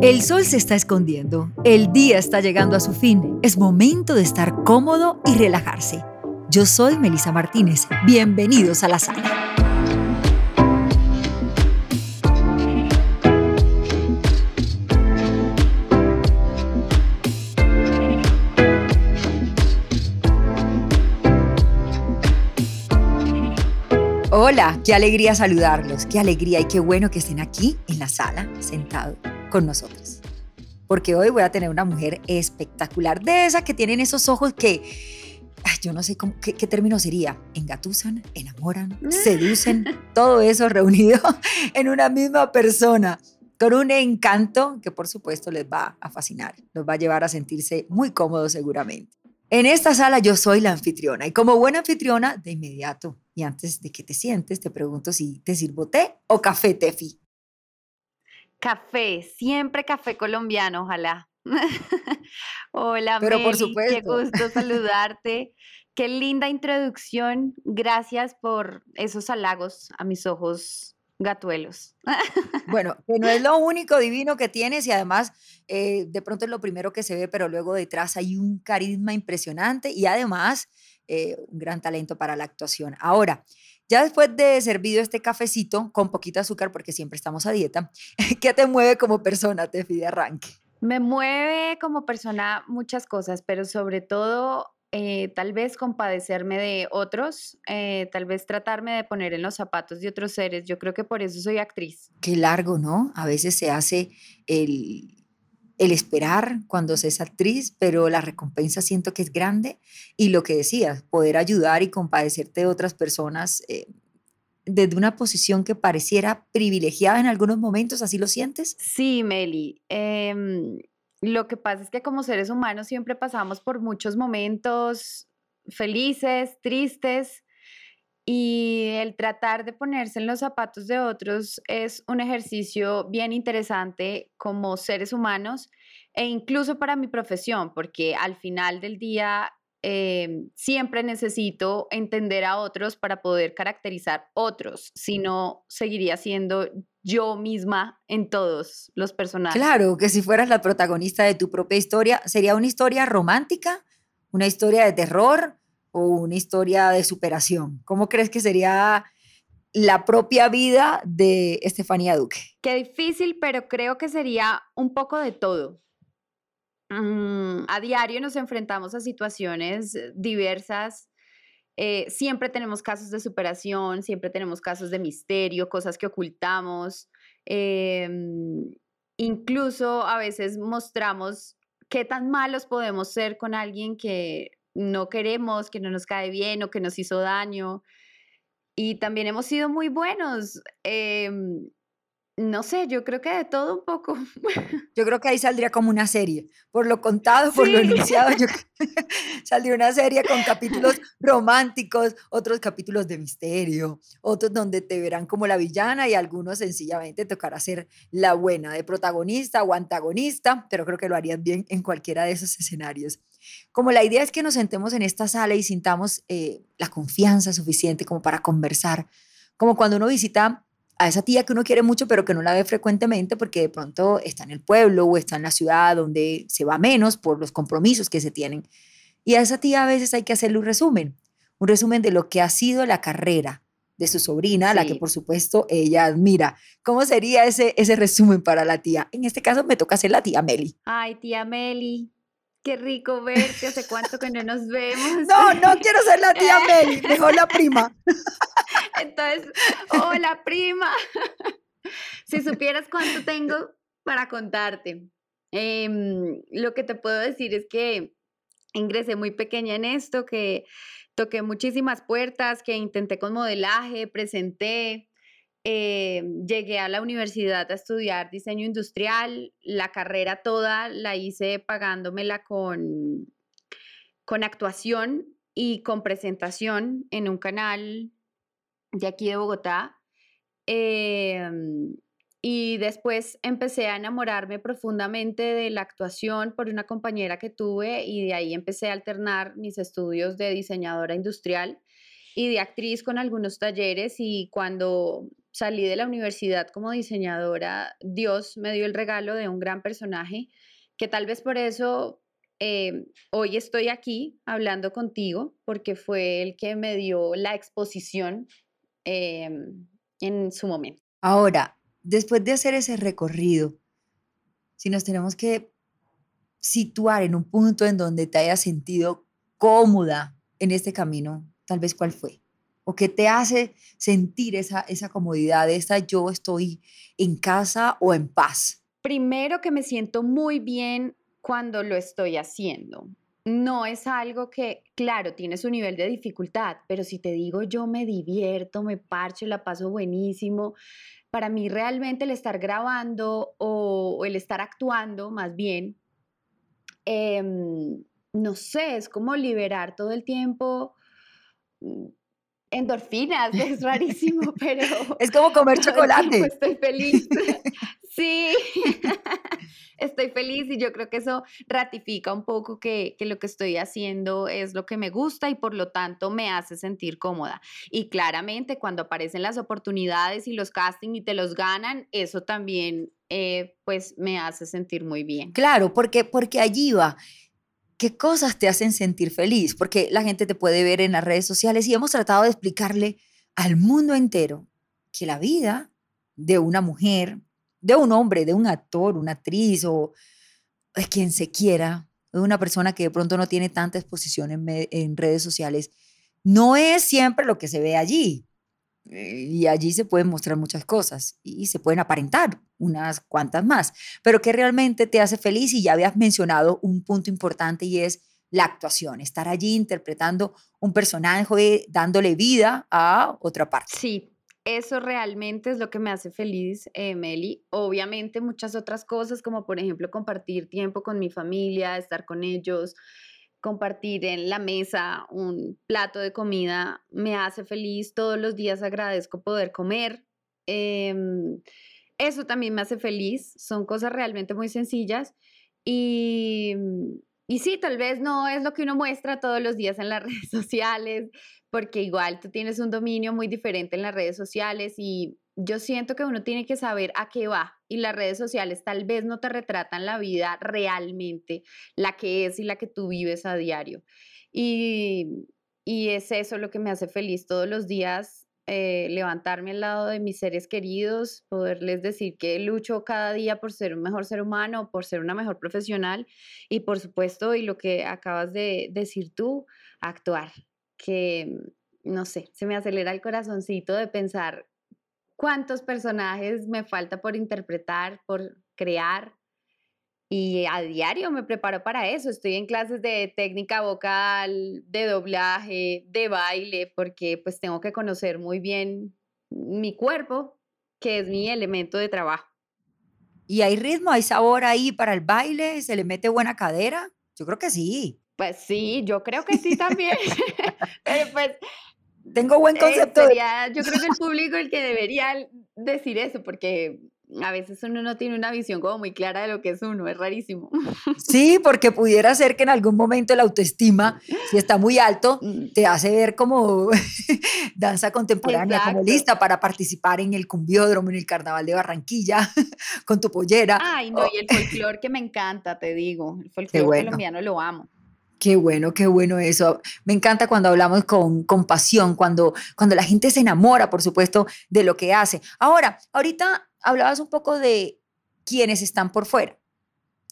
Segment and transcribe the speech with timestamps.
[0.00, 4.22] El sol se está escondiendo, el día está llegando a su fin, es momento de
[4.22, 6.04] estar cómodo y relajarse.
[6.48, 9.24] Yo soy Melisa Martínez, bienvenidos a la sala.
[24.30, 28.48] Hola, qué alegría saludarlos, qué alegría y qué bueno que estén aquí en la sala,
[28.60, 29.16] sentado
[29.48, 30.20] con nosotros.
[30.86, 34.82] Porque hoy voy a tener una mujer espectacular, de esas que tienen esos ojos que,
[35.82, 39.84] yo no sé cómo, qué, término sería, engatusan, enamoran, seducen,
[40.14, 41.20] todo eso reunido
[41.74, 43.18] en una misma persona
[43.58, 47.28] con un encanto que por supuesto les va a fascinar, los va a llevar a
[47.28, 49.16] sentirse muy cómodos seguramente.
[49.50, 53.80] En esta sala yo soy la anfitriona y como buena anfitriona, de inmediato, y antes
[53.80, 57.18] de que te sientes, te pregunto si te sirvo té o café, Tefi.
[58.60, 61.28] Café, siempre café colombiano, ojalá.
[62.72, 63.94] Hola, Pero por supuesto.
[63.94, 65.54] qué gusto saludarte.
[65.94, 67.54] Qué linda introducción.
[67.64, 71.96] Gracias por esos halagos a mis ojos gatuelos.
[72.70, 75.32] Bueno, que no es lo único divino que tienes y además
[75.68, 79.14] eh, de pronto es lo primero que se ve, pero luego detrás hay un carisma
[79.14, 80.68] impresionante y además
[81.06, 82.94] eh, un gran talento para la actuación.
[83.00, 83.42] Ahora,
[83.88, 87.90] ya después de servido este cafecito con poquito azúcar, porque siempre estamos a dieta,
[88.40, 90.48] ¿qué te mueve como persona, Tefi, de arranque?
[90.80, 97.58] Me mueve como persona muchas cosas, pero sobre todo eh, tal vez compadecerme de otros,
[97.66, 100.64] eh, tal vez tratarme de poner en los zapatos de otros seres.
[100.64, 102.10] Yo creo que por eso soy actriz.
[102.20, 103.12] Qué largo, ¿no?
[103.14, 104.10] A veces se hace
[104.46, 105.17] el,
[105.78, 109.78] el esperar cuando se actriz, pero la recompensa siento que es grande
[110.16, 113.86] y lo que decías, poder ayudar y compadecerte de otras personas eh,
[114.66, 118.76] desde una posición que pareciera privilegiada en algunos momentos, ¿así lo sientes?
[118.78, 119.80] Sí, Meli.
[119.88, 120.78] Em,
[121.22, 125.28] lo que pasa es que como seres humanos siempre pasamos por muchos momentos
[125.68, 127.44] felices, tristes,
[128.30, 134.30] y el tratar de ponerse en los zapatos de otros es un ejercicio bien interesante
[134.36, 135.70] como seres humanos
[136.12, 139.50] e incluso para mi profesión, porque al final del día
[139.80, 146.68] em, siempre necesito entender a otros para poder caracterizar otros, si no seguiría siendo
[147.02, 149.58] yo misma en todos los personajes.
[149.58, 153.86] Claro, que si fueras la protagonista de tu propia historia, sería una historia romántica,
[154.32, 155.57] una historia de terror,
[155.98, 157.80] una historia de superación?
[157.84, 159.04] ¿Cómo crees que sería
[159.72, 162.38] la propia vida de Estefanía Duque?
[162.60, 165.80] Qué difícil, pero creo que sería un poco de todo.
[166.90, 171.10] Mm, a diario nos enfrentamos a situaciones diversas.
[171.76, 177.08] Eh, siempre tenemos casos de superación, siempre tenemos casos de misterio, cosas que ocultamos.
[177.44, 178.74] Em,
[179.16, 181.56] incluso a veces mostramos
[181.88, 186.62] qué tan malos podemos ser con alguien que no queremos, que no nos cae bien
[186.62, 187.82] o que nos hizo daño.
[188.76, 190.62] Y también hemos sido muy buenos.
[190.84, 191.68] Em,
[192.38, 194.16] no sé, yo creo que de todo un poco.
[194.94, 196.46] Yo creo que ahí saldría como una serie.
[196.70, 198.46] Por lo contado, por lo iniciado, yo
[199.44, 205.46] saldría una serie con capítulos románticos, otros capítulos de misterio, otros donde te verán como
[205.46, 210.98] la villana y algunos sencillamente tocará ser la buena, de protagonista o antagonista, pero creo
[210.98, 213.20] que lo harías bien en cualquiera de esos escenarios.
[213.72, 217.52] Como la idea es que nos sentemos en esta sala y sintamos eh, la confianza
[217.52, 219.06] suficiente como para conversar,
[219.56, 220.64] como cuando uno visita
[220.98, 223.68] a esa tía que uno quiere mucho pero que no la ve frecuentemente porque de
[223.68, 227.38] pronto está en el pueblo o está en la ciudad donde se va menos por
[227.38, 228.68] los compromisos que se tienen.
[229.24, 231.14] Y a esa tía a veces hay que hacerle un resumen,
[231.58, 233.62] un resumen de lo que ha sido la carrera
[233.96, 236.56] de su sobrina, la que por supuesto ella admira.
[236.82, 239.08] ¿Cómo sería ese, ese resumen para la tía?
[239.10, 240.76] En este caso me toca ser la tía Meli.
[240.84, 242.12] Ay, tía Meli,
[242.62, 245.26] qué rico verte, hace cuánto que no nos vemos.
[245.28, 247.94] No, no quiero ser la tía Meli, mejor la prima.
[249.00, 249.50] Entonces,
[249.90, 250.90] hola prima.
[252.26, 253.54] Si supieras cuánto tengo
[254.02, 255.08] para contarte.
[255.52, 258.12] Em, lo que te puedo decir es que
[258.74, 260.66] ingresé muy pequeña en esto, que
[261.14, 265.08] toqué muchísimas puertas, que intenté con modelaje, presenté,
[265.64, 272.44] eh, llegué a la universidad a estudiar diseño industrial, la carrera toda la hice pagándomela
[272.44, 273.26] con,
[274.24, 278.12] con actuación y con presentación en un canal
[278.92, 279.96] de aquí de Bogotá.
[280.66, 281.94] Em,
[282.40, 288.26] y después empecé a enamorarme profundamente de la actuación por una compañera que tuve y
[288.26, 291.78] de ahí empecé a alternar mis estudios de diseñadora industrial
[292.36, 298.56] y de actriz con algunos talleres y cuando salí de la universidad como diseñadora, Dios
[298.56, 300.48] me dio el regalo de un gran personaje
[300.96, 302.20] que tal vez por eso
[302.60, 308.48] eh, hoy estoy aquí hablando contigo, porque fue el que me dio la exposición
[309.04, 309.86] em,
[310.20, 311.02] en su momento.
[311.20, 313.78] Ahora, después de hacer ese recorrido,
[314.76, 315.72] si nos tenemos que
[316.60, 321.94] situar en un punto en donde te hayas sentido cómoda en este camino, tal vez
[321.94, 322.40] cuál fue,
[322.84, 326.80] o qué te hace sentir esa, esa comodidad de esta yo estoy
[327.16, 328.82] en casa o en paz.
[329.02, 333.08] Primero que me siento muy bien cuando lo estoy haciendo.
[333.48, 337.86] No es algo que, claro, tiene su nivel de dificultad, pero si te digo yo
[337.86, 340.74] me divierto, me parcho, la paso buenísimo,
[341.30, 345.96] para mí realmente el estar grabando o, el estar actuando más bien,
[347.04, 350.94] em, no sé, es como liberar todo el tiempo
[351.80, 352.06] mm,
[352.70, 354.84] endorfinas, es rarísimo, pero...
[355.18, 356.40] Es como comer chocolate.
[356.40, 357.28] Estoy feliz.
[358.10, 358.48] sí,
[359.98, 363.76] estoy feliz y yo creo que eso ratifica un poco que, que, lo que estoy
[363.76, 367.60] haciendo es lo que me gusta y por lo tanto me hace sentir cómoda.
[367.90, 373.10] Y claramente cuando aparecen las oportunidades y los castings y te los ganan, eso también
[373.30, 375.52] eh, pues me hace sentir muy bien.
[375.52, 377.16] Claro, porque, porque allí va.
[377.98, 379.74] ¿Qué cosas te hacen sentir feliz?
[379.74, 383.18] Porque la gente te puede ver en las redes sociales y hemos tratado de explicarle
[383.56, 384.66] al mundo entero
[385.12, 385.90] que la vida
[386.36, 387.40] de una mujer,
[387.80, 390.12] de un hombre, de un actor, una actriz o
[391.10, 395.16] quien se quiera, de una persona que de pronto no tiene tanta exposición en, en
[395.16, 395.90] redes sociales,
[396.42, 398.48] no es siempre lo que se ve allí.
[399.10, 403.92] Eh, y allí se pueden mostrar muchas cosas y se pueden aparentar unas cuantas más,
[404.22, 408.20] pero que realmente te hace feliz y ya habías mencionado un punto importante y es
[408.50, 413.92] la actuación, estar allí interpretando un personaje, dándole vida a otra parte.
[413.98, 414.37] Sí,
[414.76, 417.64] eso realmente es lo que me hace feliz, eh, Meli.
[417.70, 422.94] Obviamente muchas otras cosas, como por ejemplo compartir tiempo con mi familia, estar con ellos,
[423.62, 428.12] compartir en la mesa un plato de comida me hace feliz.
[428.12, 430.22] Todos los días agradezco poder comer.
[430.66, 431.62] Em,
[432.18, 433.54] eso también me hace feliz.
[433.56, 435.34] Son cosas realmente muy sencillas.
[435.82, 436.74] Y,
[437.48, 440.22] y sí, tal vez no es lo que uno muestra todos los días en las
[440.24, 441.30] redes sociales,
[441.70, 446.14] porque igual tú tienes un dominio muy diferente en las redes sociales y yo siento
[446.14, 449.40] que uno tiene que saber a qué va y las redes sociales tal vez no
[449.40, 451.62] te retratan la vida realmente,
[451.96, 454.02] la que es y la que tú vives a diario.
[454.52, 455.46] Y,
[455.86, 460.20] es eso lo que me hace feliz todos los días, eh, levantarme al lado de
[460.20, 464.90] mis seres queridos, poderles decir que lucho cada día por ser un mejor ser humano,
[464.90, 466.26] por ser una mejor profesional
[466.68, 469.64] y por supuesto, y lo que acabas de decir tú,
[470.02, 470.52] actuar,
[470.98, 471.50] que
[472.04, 474.66] no sé, se me acelera el corazoncito de pensar
[475.34, 479.37] cuántos personajes me falta por interpretar, por crear.
[480.30, 482.28] Y a diario me preparo para eso.
[482.28, 488.38] Estoy en clases de técnica vocal, de doblaje, de baile, porque pues tengo que conocer
[488.38, 489.16] muy bien
[489.50, 490.58] mi cuerpo,
[491.00, 492.46] que es mi elemento de trabajo.
[493.46, 495.80] ¿Y hay ritmo, hay sabor ahí para el baile?
[495.80, 497.08] ¿Se le mete buena cadera?
[497.34, 498.20] Yo creo que sí.
[498.36, 500.16] Pues sí, yo creo que sí también.
[501.04, 501.52] Pero pues
[502.34, 503.22] tengo buen concepto.
[503.22, 507.00] Yo creo que el público el que debería decir eso, porque
[507.42, 510.08] a veces uno no tiene una visión como muy clara de lo que es uno,
[510.08, 510.70] es rarísimo.
[511.18, 514.20] Sí, porque pudiera ser que en algún momento la autoestima,
[514.50, 515.72] si está muy alto, mm.
[515.74, 516.88] te hace ver como
[517.76, 522.50] danza contemporánea, como lista para participar en el cumbiódromo, en el carnaval de Barranquilla,
[523.04, 523.78] con tu pollera.
[523.80, 527.88] Ay, no, y el folclore que me encanta, te digo, el folclore colombiano lo amo.
[528.38, 529.80] Qué bueno, qué bueno eso.
[530.04, 534.46] Me encanta cuando hablamos con, con pasión, cuando, cuando la gente se enamora, por supuesto,
[534.70, 535.40] de lo que hace.
[535.58, 538.00] Ahora, ahorita hablabas un poco de
[538.44, 539.58] quienes están por fuera,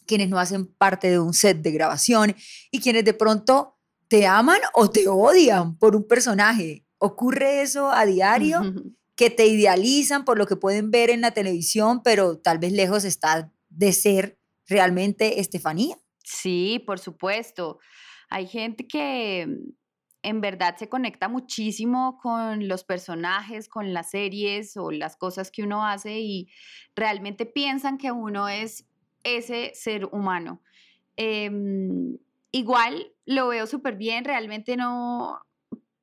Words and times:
quienes 0.05 0.29
no 0.29 0.39
hacen 0.39 0.65
parte 0.65 1.09
de 1.09 1.19
un 1.19 1.33
set 1.33 1.61
de 1.61 1.71
grabación 1.71 2.35
y 2.71 2.79
quienes 2.79 3.05
de 3.05 3.13
pronto 3.13 3.77
te 4.07 4.25
aman 4.25 4.59
o 4.73 4.89
te 4.89 5.07
odian 5.07 5.77
por 5.77 5.95
un 5.95 6.07
personaje. 6.07 6.85
¿Ocurre 6.97 7.61
eso 7.61 7.91
a 7.91 8.05
diario? 8.05 8.61
Que 9.15 9.29
te 9.29 9.45
idealizan 9.45 10.25
por 10.25 10.37
lo 10.37 10.47
que 10.47 10.55
pueden 10.55 10.89
ver 10.89 11.09
en 11.09 11.21
la 11.21 11.31
televisión, 11.31 12.01
pero 12.03 12.39
tal 12.39 12.57
vez 12.57 12.71
lejos 12.71 13.03
está 13.03 13.51
de 13.69 13.93
ser 13.93 14.39
realmente 14.65 15.39
Estefanía. 15.39 15.97
Sí, 16.23 16.83
por 16.85 16.99
supuesto. 16.99 17.79
Hay 18.29 18.47
gente 18.47 18.87
que 18.87 19.47
en 20.27 20.41
verdad 20.41 20.75
se 20.75 20.89
conecta 20.89 21.29
muchísimo 21.29 22.17
con 22.21 22.67
los 22.67 22.83
personajes, 22.83 23.69
con 23.69 23.93
las 23.93 24.09
series 24.09 24.75
o 24.75 24.91
las 24.91 25.15
cosas 25.15 25.51
que 25.51 25.63
uno 25.63 25.87
hace 25.87 26.19
y 26.19 26.49
realmente 26.97 27.45
piensan 27.45 27.97
que 27.97 28.11
uno 28.11 28.49
es 28.49 28.85
ese 29.23 29.71
ser 29.73 30.03
humano. 30.11 30.61
Em, 31.15 32.17
igual 32.51 33.13
lo 33.25 33.47
veo 33.47 33.67
súper 33.67 33.95
bien, 33.95 34.25
realmente 34.25 34.75
no, 34.75 35.39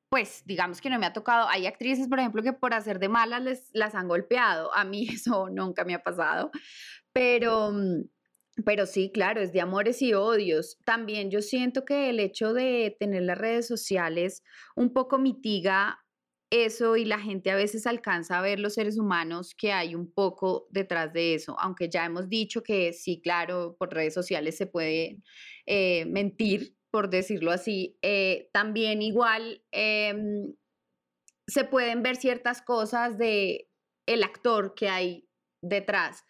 pues 0.08 0.42
digamos 0.46 0.80
que 0.80 0.88
no 0.88 0.98
me 0.98 1.04
ha 1.04 1.12
tocado. 1.12 1.46
Hay 1.50 1.66
actrices, 1.66 2.08
por 2.08 2.18
ejemplo, 2.18 2.42
que 2.42 2.54
por 2.54 2.72
hacer 2.72 3.00
de 3.00 3.10
malas 3.10 3.42
les, 3.42 3.68
las 3.74 3.94
han 3.94 4.08
golpeado. 4.08 4.74
A 4.74 4.84
mí 4.84 5.06
eso 5.12 5.50
nunca 5.50 5.84
me 5.84 5.92
ha 5.92 6.02
pasado, 6.02 6.50
pero 7.12 7.72
mm, 7.72 8.04
pero 8.64 8.86
sí, 8.86 9.10
claro, 9.12 9.40
es 9.40 9.52
de 9.52 9.60
amores 9.60 10.00
y 10.02 10.14
odios. 10.14 10.78
También 10.84 11.30
yo 11.30 11.42
siento 11.42 11.84
que 11.84 12.10
el 12.10 12.20
hecho 12.20 12.52
de 12.52 12.96
tener 12.98 13.22
las 13.22 13.38
redes 13.38 13.66
sociales 13.66 14.42
un 14.76 14.92
poco 14.92 15.18
mitiga 15.18 16.04
eso 16.50 16.96
y 16.96 17.04
la 17.04 17.18
gente 17.18 17.50
a 17.50 17.56
veces 17.56 17.86
alcanza 17.86 18.38
a 18.38 18.42
ver 18.42 18.60
los 18.60 18.74
seres 18.74 18.98
humanos 18.98 19.54
que 19.56 19.72
hay 19.72 19.94
un 19.94 20.12
poco 20.12 20.68
detrás 20.70 21.12
de 21.12 21.34
eso, 21.34 21.56
aunque 21.58 21.88
ya 21.88 22.04
hemos 22.04 22.28
dicho 22.28 22.62
que 22.62 22.92
sí, 22.92 23.20
claro, 23.20 23.76
por 23.78 23.92
redes 23.92 24.14
sociales 24.14 24.56
se 24.56 24.66
puede 24.66 25.18
eh, 25.66 26.04
mentir, 26.06 26.76
por 26.90 27.10
decirlo 27.10 27.50
así, 27.50 27.98
eh, 28.02 28.50
también 28.52 29.02
igual 29.02 29.64
em, 29.72 30.54
se 31.46 31.64
pueden 31.64 32.02
ver 32.02 32.16
ciertas 32.16 32.62
cosas 32.62 33.18
de 33.18 33.68
el 34.06 34.22
actor 34.22 34.74
que 34.74 34.88
hay 34.88 35.28
detrás. 35.60 36.24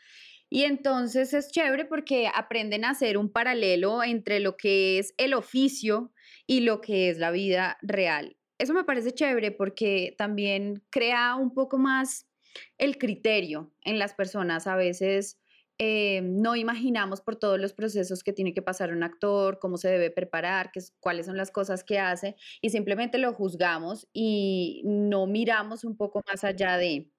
Y 0.54 0.66
entonces 0.66 1.34
es 1.34 1.50
chévere 1.50 1.84
porque 1.84 2.30
aprenden 2.32 2.84
a 2.84 2.90
hacer 2.90 3.18
un 3.18 3.28
paralelo 3.28 4.04
entre 4.04 4.38
lo 4.38 4.56
que 4.56 5.00
es 5.00 5.12
el 5.16 5.34
oficio 5.34 6.12
y 6.46 6.60
lo 6.60 6.80
que 6.80 7.10
es 7.10 7.18
la 7.18 7.32
vida 7.32 7.76
real. 7.82 8.36
Eso 8.56 8.72
me 8.72 8.84
parece 8.84 9.10
chévere 9.10 9.50
porque 9.50 10.14
también 10.16 10.84
crea 10.90 11.34
un 11.34 11.52
poco 11.54 11.76
más 11.76 12.28
el 12.78 12.98
criterio 12.98 13.72
en 13.82 13.98
las 13.98 14.14
personas. 14.14 14.68
A 14.68 14.76
veces 14.76 15.40
eh, 15.78 16.20
no 16.22 16.54
imaginamos 16.54 17.20
por 17.20 17.34
todos 17.34 17.58
los 17.58 17.72
procesos 17.72 18.22
que 18.22 18.32
tiene 18.32 18.54
que 18.54 18.62
pasar 18.62 18.92
un 18.92 19.02
actor, 19.02 19.58
cómo 19.58 19.76
se 19.76 19.88
debe 19.88 20.12
preparar, 20.12 20.70
qué, 20.70 20.78
cuáles 21.00 21.26
son 21.26 21.36
las 21.36 21.50
cosas 21.50 21.82
que 21.82 21.98
hace 21.98 22.36
y 22.62 22.70
simplemente 22.70 23.18
lo 23.18 23.34
juzgamos 23.34 24.06
y 24.12 24.82
no 24.84 25.26
miramos 25.26 25.82
un 25.82 25.96
poco 25.96 26.22
más 26.30 26.44
allá 26.44 26.76
de... 26.76 27.10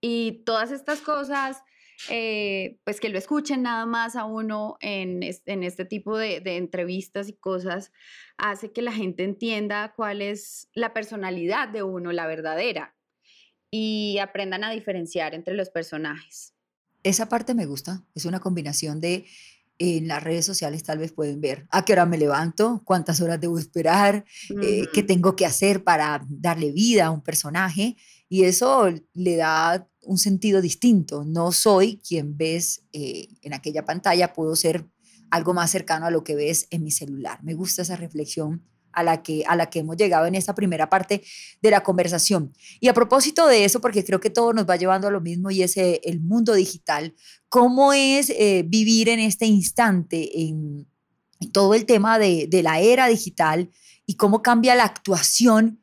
Y 0.00 0.42
todas 0.44 0.72
estas 0.72 1.00
cosas 1.00 1.62
eh, 2.10 2.78
pues 2.84 3.00
que 3.00 3.08
lo 3.08 3.18
escuchen 3.18 3.62
nada 3.62 3.86
más 3.86 4.16
a 4.16 4.24
uno 4.24 4.76
en, 4.80 5.22
este 5.22 5.84
tipo 5.84 6.18
de, 6.18 6.42
entrevistas 6.44 7.28
y 7.28 7.34
cosas, 7.34 7.92
hace 8.36 8.72
que 8.72 8.82
la 8.82 8.92
gente 8.92 9.24
entienda 9.24 9.94
cuál 9.96 10.22
es 10.22 10.68
la 10.74 10.92
personalidad 10.92 11.68
de 11.68 11.82
uno, 11.82 12.12
la 12.12 12.26
verdadera, 12.26 12.94
y 13.70 14.18
aprendan 14.18 14.64
a 14.64 14.70
diferenciar 14.70 15.34
entre 15.34 15.54
los 15.54 15.70
personajes. 15.70 16.54
Esa 17.02 17.28
parte 17.28 17.54
me 17.54 17.66
gusta, 17.66 18.02
es 18.14 18.24
una 18.24 18.40
combinación 18.40 19.00
de 19.00 19.26
en 19.78 20.06
las 20.06 20.22
redes 20.22 20.46
sociales 20.46 20.84
tal 20.84 20.98
vez 20.98 21.12
pueden 21.12 21.40
ver 21.40 21.66
a 21.70 21.84
qué 21.84 21.94
hora 21.94 22.06
me 22.06 22.16
levanto, 22.16 22.82
cuántas 22.84 23.20
horas 23.20 23.40
debo 23.40 23.58
esperar, 23.58 24.24
eh, 24.62 24.86
qué 24.92 25.02
tengo 25.02 25.34
que 25.34 25.46
hacer 25.46 25.82
para 25.82 26.24
darle 26.28 26.70
vida 26.70 27.06
a 27.06 27.10
un 27.10 27.22
personaje 27.22 27.96
y 28.28 28.44
eso 28.44 28.88
le 29.12 29.36
da 29.36 29.88
un 30.02 30.18
sentido 30.18 30.60
distinto. 30.60 31.24
No 31.24 31.52
soy 31.52 32.00
quien 32.06 32.36
ves 32.36 32.82
eh, 32.92 33.28
en 33.42 33.54
aquella 33.54 33.84
pantalla, 33.84 34.32
puedo 34.32 34.56
ser 34.56 34.86
algo 35.30 35.54
más 35.54 35.70
cercano 35.70 36.06
a 36.06 36.10
lo 36.10 36.24
que 36.24 36.34
ves 36.34 36.66
en 36.70 36.84
mi 36.84 36.90
celular. 36.90 37.42
Me 37.42 37.54
gusta 37.54 37.82
esa 37.82 37.96
reflexión 37.96 38.62
a 38.92 39.02
la 39.02 39.22
que, 39.22 39.44
a 39.46 39.56
la 39.56 39.70
que 39.70 39.80
hemos 39.80 39.96
llegado 39.96 40.26
en 40.26 40.34
esta 40.34 40.54
primera 40.54 40.88
parte 40.88 41.22
de 41.60 41.70
la 41.70 41.82
conversación. 41.82 42.52
Y 42.80 42.88
a 42.88 42.94
propósito 42.94 43.46
de 43.46 43.64
eso, 43.64 43.80
porque 43.80 44.04
creo 44.04 44.20
que 44.20 44.30
todo 44.30 44.52
nos 44.52 44.68
va 44.68 44.76
llevando 44.76 45.08
a 45.08 45.10
lo 45.10 45.20
mismo 45.20 45.50
y 45.50 45.62
es 45.62 45.76
eh, 45.76 46.00
el 46.04 46.20
mundo 46.20 46.54
digital, 46.54 47.14
¿cómo 47.48 47.92
es 47.92 48.30
eh, 48.30 48.64
vivir 48.66 49.08
en 49.08 49.20
este 49.20 49.46
instante 49.46 50.42
en, 50.42 50.86
todo 51.52 51.74
el 51.74 51.84
tema 51.84 52.18
de, 52.18 52.48
la 52.62 52.80
era 52.80 53.06
digital 53.08 53.70
y 54.06 54.14
cómo 54.14 54.40
cambia 54.40 54.74
la 54.74 54.84
actuación, 54.84 55.82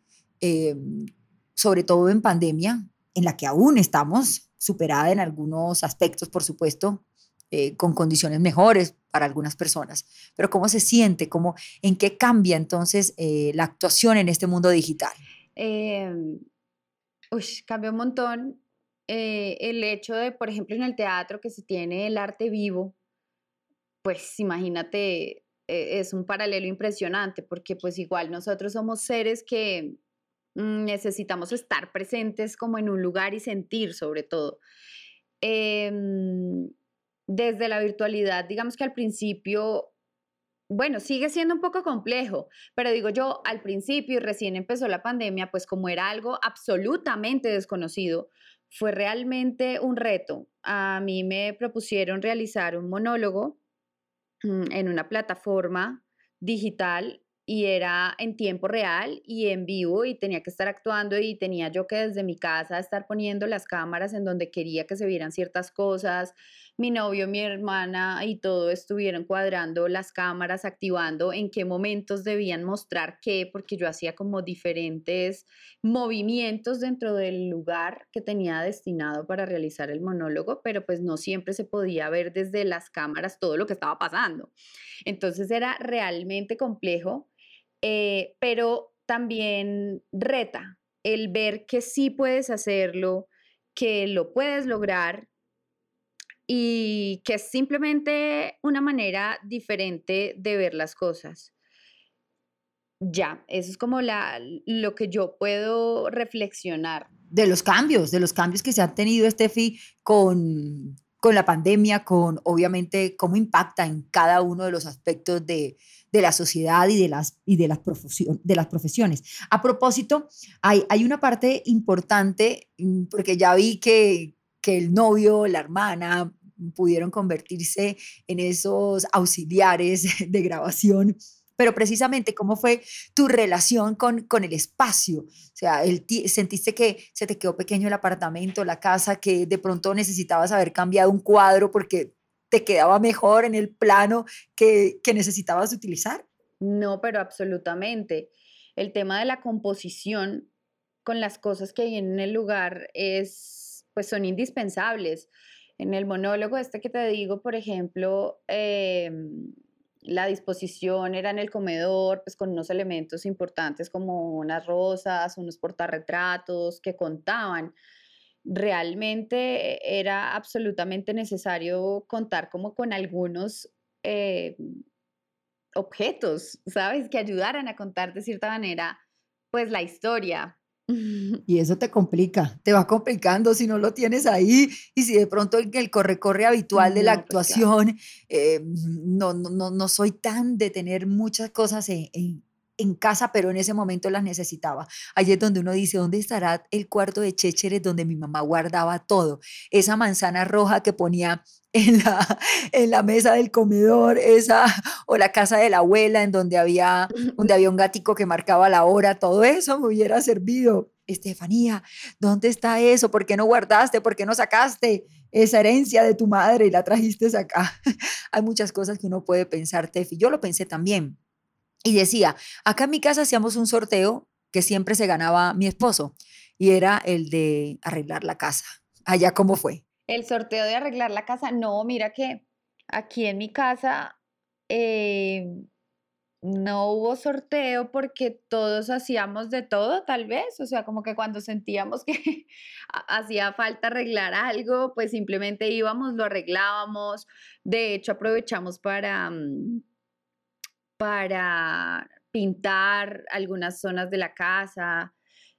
sobre 1.62 1.84
todo 1.84 2.10
en 2.10 2.24
pandemia, 2.24 2.84
en 3.14 3.24
la 3.24 3.38
que 3.38 3.46
aún 3.46 3.78
estamos, 3.78 4.50
superada 4.58 5.12
en 5.12 5.20
algunos 5.20 5.84
aspectos, 5.84 6.28
por 6.28 6.42
supuesto, 6.42 7.06
eh, 7.52 7.76
con 7.76 7.94
condiciones 7.94 8.40
mejores 8.40 8.96
para 9.12 9.26
algunas 9.26 9.56
personas. 9.56 10.06
Pero 10.36 10.50
¿cómo 10.50 10.68
se 10.68 10.80
siente? 10.80 11.30
¿Cómo, 11.30 11.54
¿En 11.84 11.98
qué 11.98 12.18
cambia 12.18 12.58
entonces 12.58 13.14
eh, 13.18 13.52
la 13.54 13.66
actuación 13.66 14.18
en 14.18 14.28
este 14.28 14.48
mundo 14.48 14.70
digital? 14.70 15.14
Eh, 15.56 16.12
uy, 17.32 17.46
cambia 17.68 17.92
un 17.92 17.98
montón. 17.98 18.62
Eh, 19.08 19.58
el 19.60 19.84
hecho 19.84 20.16
de, 20.16 20.32
por 20.32 20.50
ejemplo, 20.50 20.76
en 20.76 20.82
el 20.82 20.96
teatro 20.96 21.40
que 21.40 21.52
se 21.52 21.62
tiene 21.62 22.08
el 22.08 22.18
arte 22.18 22.50
vivo, 22.50 22.96
pues 24.02 24.40
imagínate, 24.40 25.44
es 25.68 26.12
un 26.12 26.26
paralelo 26.26 26.66
impresionante 26.66 27.44
porque 27.44 27.76
pues 27.76 28.00
igual 28.00 28.32
nosotros 28.32 28.74
somos 28.74 29.02
seres 29.02 29.44
que 29.48 29.96
necesitamos 30.56 31.52
estar 31.52 31.92
presentes 31.92 32.58
como 32.58 32.78
en 32.78 32.90
un 32.90 33.02
lugar 33.02 33.34
y 33.34 33.40
sentir 33.40 33.94
sobre 33.94 34.24
todo. 34.24 34.60
Em, 35.42 36.70
desde 37.28 37.70
la 37.70 37.80
virtualidad, 37.80 38.46
digamos 38.46 38.76
que 38.76 38.84
al 38.84 38.94
principio, 38.94 39.94
bueno, 40.70 41.00
sigue 41.00 41.30
siendo 41.30 41.56
un 41.56 41.62
poco 41.62 41.84
complejo, 41.84 42.50
pero 42.76 42.92
digo 42.92 43.10
yo, 43.10 43.42
al 43.46 43.62
principio 43.62 44.18
y 44.18 44.20
recién 44.20 44.56
empezó 44.56 44.88
la 44.88 45.02
pandemia, 45.02 45.50
pues 45.52 45.66
como 45.66 45.90
era 45.90 46.10
algo 46.10 46.38
absolutamente 46.44 47.50
desconocido, 47.50 48.30
fue 48.70 48.92
realmente 48.92 49.80
un 49.80 49.96
reto. 49.98 50.48
A 50.64 51.02
mí 51.02 51.24
me 51.24 51.54
propusieron 51.58 52.22
realizar 52.22 52.78
un 52.78 52.90
monólogo 52.90 53.60
mm, 54.44 54.72
en 54.72 54.90
una 54.90 55.10
plataforma 55.10 56.06
digital 56.40 57.21
y 57.52 57.66
era 57.66 58.16
en 58.18 58.38
tiempo 58.38 58.70
real 58.70 59.22
y 59.26 59.48
en 59.48 59.66
vivo 59.66 60.06
y 60.06 60.16
tenía 60.16 60.42
que 60.42 60.50
estar 60.50 60.70
actuando 60.70 61.20
y 61.20 61.36
tenía 61.36 61.68
yo 61.68 61.86
que 61.86 61.98
desde 61.98 62.24
mi 62.24 62.38
casa 62.38 62.80
estar 62.80 63.08
poniendo 63.08 63.46
las 63.46 63.66
cámaras 63.66 64.14
en 64.14 64.24
donde 64.24 64.50
quería 64.50 64.88
que 64.88 64.96
se 64.96 65.06
vieran 65.06 65.34
ciertas 65.34 65.70
cosas. 65.70 66.34
Mi 66.78 66.92
novio, 66.92 67.28
mi 67.28 67.42
hermana 67.42 68.24
y 68.24 68.38
todo 68.38 68.72
estuvieron 68.72 69.26
cuadrando 69.26 69.90
las 69.90 70.14
cámaras, 70.14 70.64
activando 70.64 71.34
en 71.34 71.52
qué 71.52 71.66
momentos 71.66 72.24
debían 72.24 72.64
mostrar 72.64 73.20
qué, 73.22 73.50
porque 73.52 73.76
yo 73.76 73.86
hacía 73.86 74.16
como 74.16 74.42
diferentes 74.42 75.46
movimientos 75.84 76.80
dentro 76.80 77.16
del 77.16 77.50
lugar 77.50 78.08
que 78.14 78.22
tenía 78.22 78.62
destinado 78.62 79.28
para 79.28 79.46
realizar 79.46 79.92
el 79.92 80.00
monólogo, 80.00 80.62
pero 80.64 80.86
pues 80.86 81.02
no 81.02 81.18
siempre 81.18 81.54
se 81.54 81.66
podía 81.66 82.10
ver 82.10 82.32
desde 82.32 82.64
las 82.64 82.90
cámaras 82.90 83.40
todo 83.40 83.58
lo 83.58 83.66
que 83.66 83.74
estaba 83.74 84.00
pasando. 84.00 84.54
Entonces 85.04 85.52
era 85.52 85.76
realmente 85.80 86.56
complejo 86.56 87.28
eh, 87.82 88.36
pero 88.40 88.94
también 89.06 90.04
reta 90.12 90.78
el 91.04 91.30
ver 91.30 91.66
que 91.66 91.82
sí 91.82 92.10
puedes 92.10 92.50
hacerlo, 92.50 93.28
que 93.74 94.08
lo 94.08 94.34
puedes 94.34 94.66
lograr 94.66 95.28
y 96.48 97.22
que 97.24 97.36
es 97.36 97.50
simplemente 97.50 98.58
una 98.62 98.82
manera 98.82 99.40
diferente 99.44 100.36
de 100.38 100.58
ver 100.58 100.74
las 100.74 100.96
cosas. 100.96 101.54
Ya, 103.00 103.44
eso 103.48 103.72
es 103.72 103.78
como 103.78 104.02
la, 104.02 104.40
lo 104.66 104.94
que 104.94 105.10
yo 105.10 105.38
puedo 105.40 106.10
reflexionar. 106.10 107.08
De 107.30 107.48
los 107.48 107.64
cambios, 107.64 108.12
de 108.12 108.20
los 108.20 108.34
cambios 108.34 108.62
que 108.62 108.74
se 108.74 108.82
han 108.82 108.94
tenido, 108.94 109.30
Steffi, 109.32 109.80
con, 110.04 110.96
con 111.18 111.34
la 111.34 111.46
pandemia, 111.46 112.04
con 112.04 112.40
obviamente 112.44 113.16
cómo 113.16 113.38
impacta 113.38 113.86
en 113.86 114.04
cada 114.12 114.42
uno 114.42 114.66
de 114.66 114.72
los 114.72 114.86
aspectos 114.86 115.46
de, 115.46 115.78
de 116.12 116.22
la 116.22 116.32
sociedad 116.32 116.88
y 116.90 117.00
de 117.00 117.08
las, 117.08 117.38
y 117.46 117.56
de 117.56 117.68
las, 117.68 117.80
de 118.44 118.56
las 118.56 118.68
profesiones. 118.68 119.24
A 119.50 119.62
propósito, 119.62 120.28
hay, 120.62 120.84
hay 120.90 121.06
una 121.06 121.20
parte 121.20 121.64
importante, 121.66 122.70
mm, 122.78 123.06
porque 123.06 123.38
ya 123.38 123.56
vi 123.56 123.80
que, 123.80 124.36
que 124.62 124.78
el 124.78 124.94
novio, 124.94 125.48
la 125.48 125.60
hermana, 125.60 126.34
pudieron 126.76 127.10
convertirse 127.10 127.98
en 128.28 128.40
esos 128.40 129.08
auxiliares 129.12 130.06
de 130.28 130.42
grabación 130.42 131.18
pero 131.62 131.76
precisamente 131.76 132.34
cómo 132.34 132.56
fue 132.56 132.82
tu 133.14 133.28
relación 133.28 133.94
con, 133.94 134.22
con 134.22 134.44
el 134.44 134.52
espacio. 134.52 135.20
O 135.20 135.54
sea, 135.54 135.84
el, 135.84 136.04
sentiste 136.26 136.74
que 136.74 137.06
se 137.14 137.28
te 137.28 137.38
quedó 137.38 137.56
pequeño 137.56 137.86
el 137.86 137.94
apartamento, 137.94 138.66
la 138.66 138.80
casa, 138.80 139.18
que 139.18 139.46
de 139.46 139.60
pronto 139.60 139.94
necesitabas 139.94 140.52
haber 140.52 140.74
cambiado 140.74 141.12
un 141.12 141.20
cuadro 141.20 141.70
porque 141.70 142.16
te 142.52 142.66
quedaba 142.66 143.00
mejor 143.00 143.46
en 143.46 143.56
el 143.56 143.70
plano 143.70 144.26
que, 144.56 145.00
que 145.04 145.14
necesitabas 145.14 145.74
utilizar? 145.74 146.28
No, 146.60 147.02
pero 147.02 147.20
absolutamente. 147.20 148.30
El 148.76 148.92
tema 148.92 149.20
de 149.20 149.26
la 149.26 149.42
composición 149.42 150.52
con 151.04 151.20
las 151.20 151.40
cosas 151.40 151.74
que 151.74 151.84
hay 151.84 151.96
en 151.96 152.20
el 152.20 152.34
lugar 152.34 152.90
es, 152.94 153.88
pues 153.94 154.08
son 154.10 154.26
indispensables. 154.26 155.30
En 155.78 155.94
el 155.94 156.06
monólogo 156.06 156.58
este 156.58 156.82
que 156.82 156.90
te 156.90 157.08
digo, 157.08 157.42
por 157.42 157.56
ejemplo, 157.56 158.44
em, 158.48 159.54
la 160.02 160.28
disposición 160.28 161.16
era 161.16 161.30
en 161.30 161.40
el 161.40 161.50
comedor, 161.50 162.22
pues 162.24 162.36
con 162.36 162.50
unos 162.50 162.70
elementos 162.70 163.26
importantes 163.26 163.90
como 163.90 164.34
unas 164.34 164.66
rosas, 164.66 165.38
unos 165.38 165.58
portarretratos 165.58 166.82
que 166.82 166.98
contaban 166.98 167.74
realmente 168.44 170.00
era 170.00 170.36
absolutamente 170.36 171.14
necesario 171.14 172.06
contar 172.08 172.50
como 172.50 172.74
con 172.74 172.94
algunos 172.94 173.70
eh, 174.04 174.58
objetos, 175.76 176.60
¿sabes? 176.66 177.10
Que 177.10 177.18
ayudaran 177.18 177.68
a 177.68 177.76
contar 177.76 178.14
de 178.14 178.22
cierta 178.22 178.48
manera, 178.48 179.00
pues 179.52 179.70
la 179.72 179.82
historia. 179.82 180.58
Y 181.48 181.60
eso 181.60 181.78
te 181.78 181.90
complica, 181.90 182.60
te 182.64 182.74
va 182.74 182.88
complicando 182.88 183.54
si 183.54 183.68
no 183.68 183.78
lo 183.78 183.94
tienes 183.94 184.26
ahí 184.26 184.70
y 184.94 185.04
si 185.04 185.16
de 185.16 185.28
pronto 185.28 185.58
el, 185.58 185.70
el 185.74 185.90
corre-corre 185.90 186.46
habitual 186.46 186.94
de 186.94 187.04
la 187.04 187.14
pues, 187.14 187.24
actuación, 187.24 187.98
eh, 188.28 188.62
no, 188.66 189.34
no, 189.34 189.72
no, 189.72 189.88
soy 189.88 190.12
tan 190.12 190.58
de 190.58 190.70
tener 190.70 191.08
muchas 191.08 191.52
cosas 191.52 191.88
en, 191.90 192.10
en 192.14 192.44
casa, 192.96 193.32
pero 193.32 193.50
en 193.50 193.58
ese 193.58 193.74
momento 193.74 194.10
las 194.10 194.24
necesitaba. 194.24 194.88
Allí 195.16 195.34
es 195.34 195.40
donde 195.40 195.60
uno 195.60 195.72
dice, 195.72 195.98
¿dónde 195.98 196.18
estará 196.20 196.64
el 196.72 196.90
cuarto 196.90 197.22
de 197.22 197.34
Chécheres 197.34 197.82
donde 197.82 198.06
mi 198.06 198.16
mamá 198.16 198.42
guardaba 198.42 199.00
todo? 199.00 199.40
Esa 199.70 199.96
manzana 199.96 200.46
roja 200.46 200.82
que 200.82 200.94
ponía 200.94 201.44
en 201.74 202.00
la, 202.04 202.40
en 202.74 202.90
la 202.90 203.02
mesa 203.02 203.34
del 203.34 203.50
comedor, 203.52 204.18
esa, 204.18 204.66
o 205.08 205.18
la 205.18 205.32
casa 205.32 205.58
de 205.58 205.70
la 205.70 205.78
abuela 205.78 206.24
en 206.24 206.32
donde 206.32 206.58
había, 206.58 207.08
donde 207.38 207.54
había 207.54 207.70
un 207.70 207.78
gatico 207.78 208.16
que 208.16 208.26
marcaba 208.26 208.70
la 208.70 208.84
hora, 208.84 209.20
todo 209.20 209.44
eso 209.44 209.80
me 209.80 209.88
hubiera 209.88 210.22
servido. 210.22 210.92
Estefanía, 211.08 211.84
¿dónde 212.20 212.48
está 212.48 212.80
eso? 212.80 213.12
¿Por 213.12 213.26
qué 213.26 213.36
no 213.36 213.44
guardaste? 213.46 214.00
¿Por 214.00 214.16
qué 214.16 214.26
no 214.26 214.34
sacaste 214.34 215.06
esa 215.32 215.60
herencia 215.60 216.04
de 216.04 216.14
tu 216.14 216.28
madre 216.28 216.68
y 216.68 216.72
la 216.72 216.84
trajiste 216.84 217.36
acá? 217.38 217.74
Hay 218.32 218.42
muchas 218.42 218.72
cosas 218.72 218.98
que 218.98 219.08
uno 219.08 219.26
puede 219.26 219.46
pensar, 219.46 219.90
Tefi. 219.90 220.18
Yo 220.18 220.30
lo 220.30 220.40
pensé 220.40 220.66
también. 220.66 221.18
Y 221.84 221.96
decía, 221.96 222.36
acá 222.64 222.86
en 222.86 222.92
mi 222.92 223.02
casa 223.02 223.24
hacíamos 223.24 223.56
un 223.56 223.68
sorteo 223.68 224.28
que 224.52 224.62
siempre 224.62 224.96
se 224.96 225.08
ganaba 225.08 225.54
mi 225.54 225.68
esposo 225.68 226.16
y 226.58 226.72
era 226.72 227.02
el 227.04 227.30
de 227.30 227.80
arreglar 227.82 228.24
la 228.24 228.38
casa. 228.38 228.66
Allá, 229.06 229.34
¿cómo 229.34 229.56
fue? 229.56 229.84
El 230.08 230.26
sorteo 230.26 230.66
de 230.66 230.76
arreglar 230.76 231.12
la 231.12 231.26
casa, 231.26 231.52
no, 231.52 231.84
mira 231.84 232.12
que 232.12 232.46
aquí 232.88 233.26
en 233.26 233.38
mi 233.38 233.52
casa 233.52 234.20
eh, 234.70 235.46
no 236.42 236.92
hubo 236.92 237.16
sorteo 237.16 237.92
porque 237.92 238.42
todos 238.50 238.90
hacíamos 238.90 239.50
de 239.52 239.62
todo, 239.62 240.04
tal 240.04 240.26
vez, 240.26 240.60
o 240.60 240.66
sea, 240.66 240.86
como 240.86 241.04
que 241.04 241.16
cuando 241.16 241.40
sentíamos 241.40 242.04
que 242.04 242.14
hacía 243.08 243.54
falta 243.54 243.88
arreglar 243.88 244.34
algo, 244.34 244.94
pues 244.94 245.12
simplemente 245.12 245.70
íbamos, 245.70 246.14
lo 246.16 246.26
arreglábamos. 246.26 247.28
De 247.64 247.94
hecho, 247.94 248.14
aprovechamos 248.14 248.80
para, 248.80 249.30
mm, 249.30 249.84
para 251.02 252.08
pintar 252.30 253.26
algunas 253.32 253.82
zonas 253.82 254.12
de 254.12 254.18
la 254.18 254.36
casa, 254.36 255.16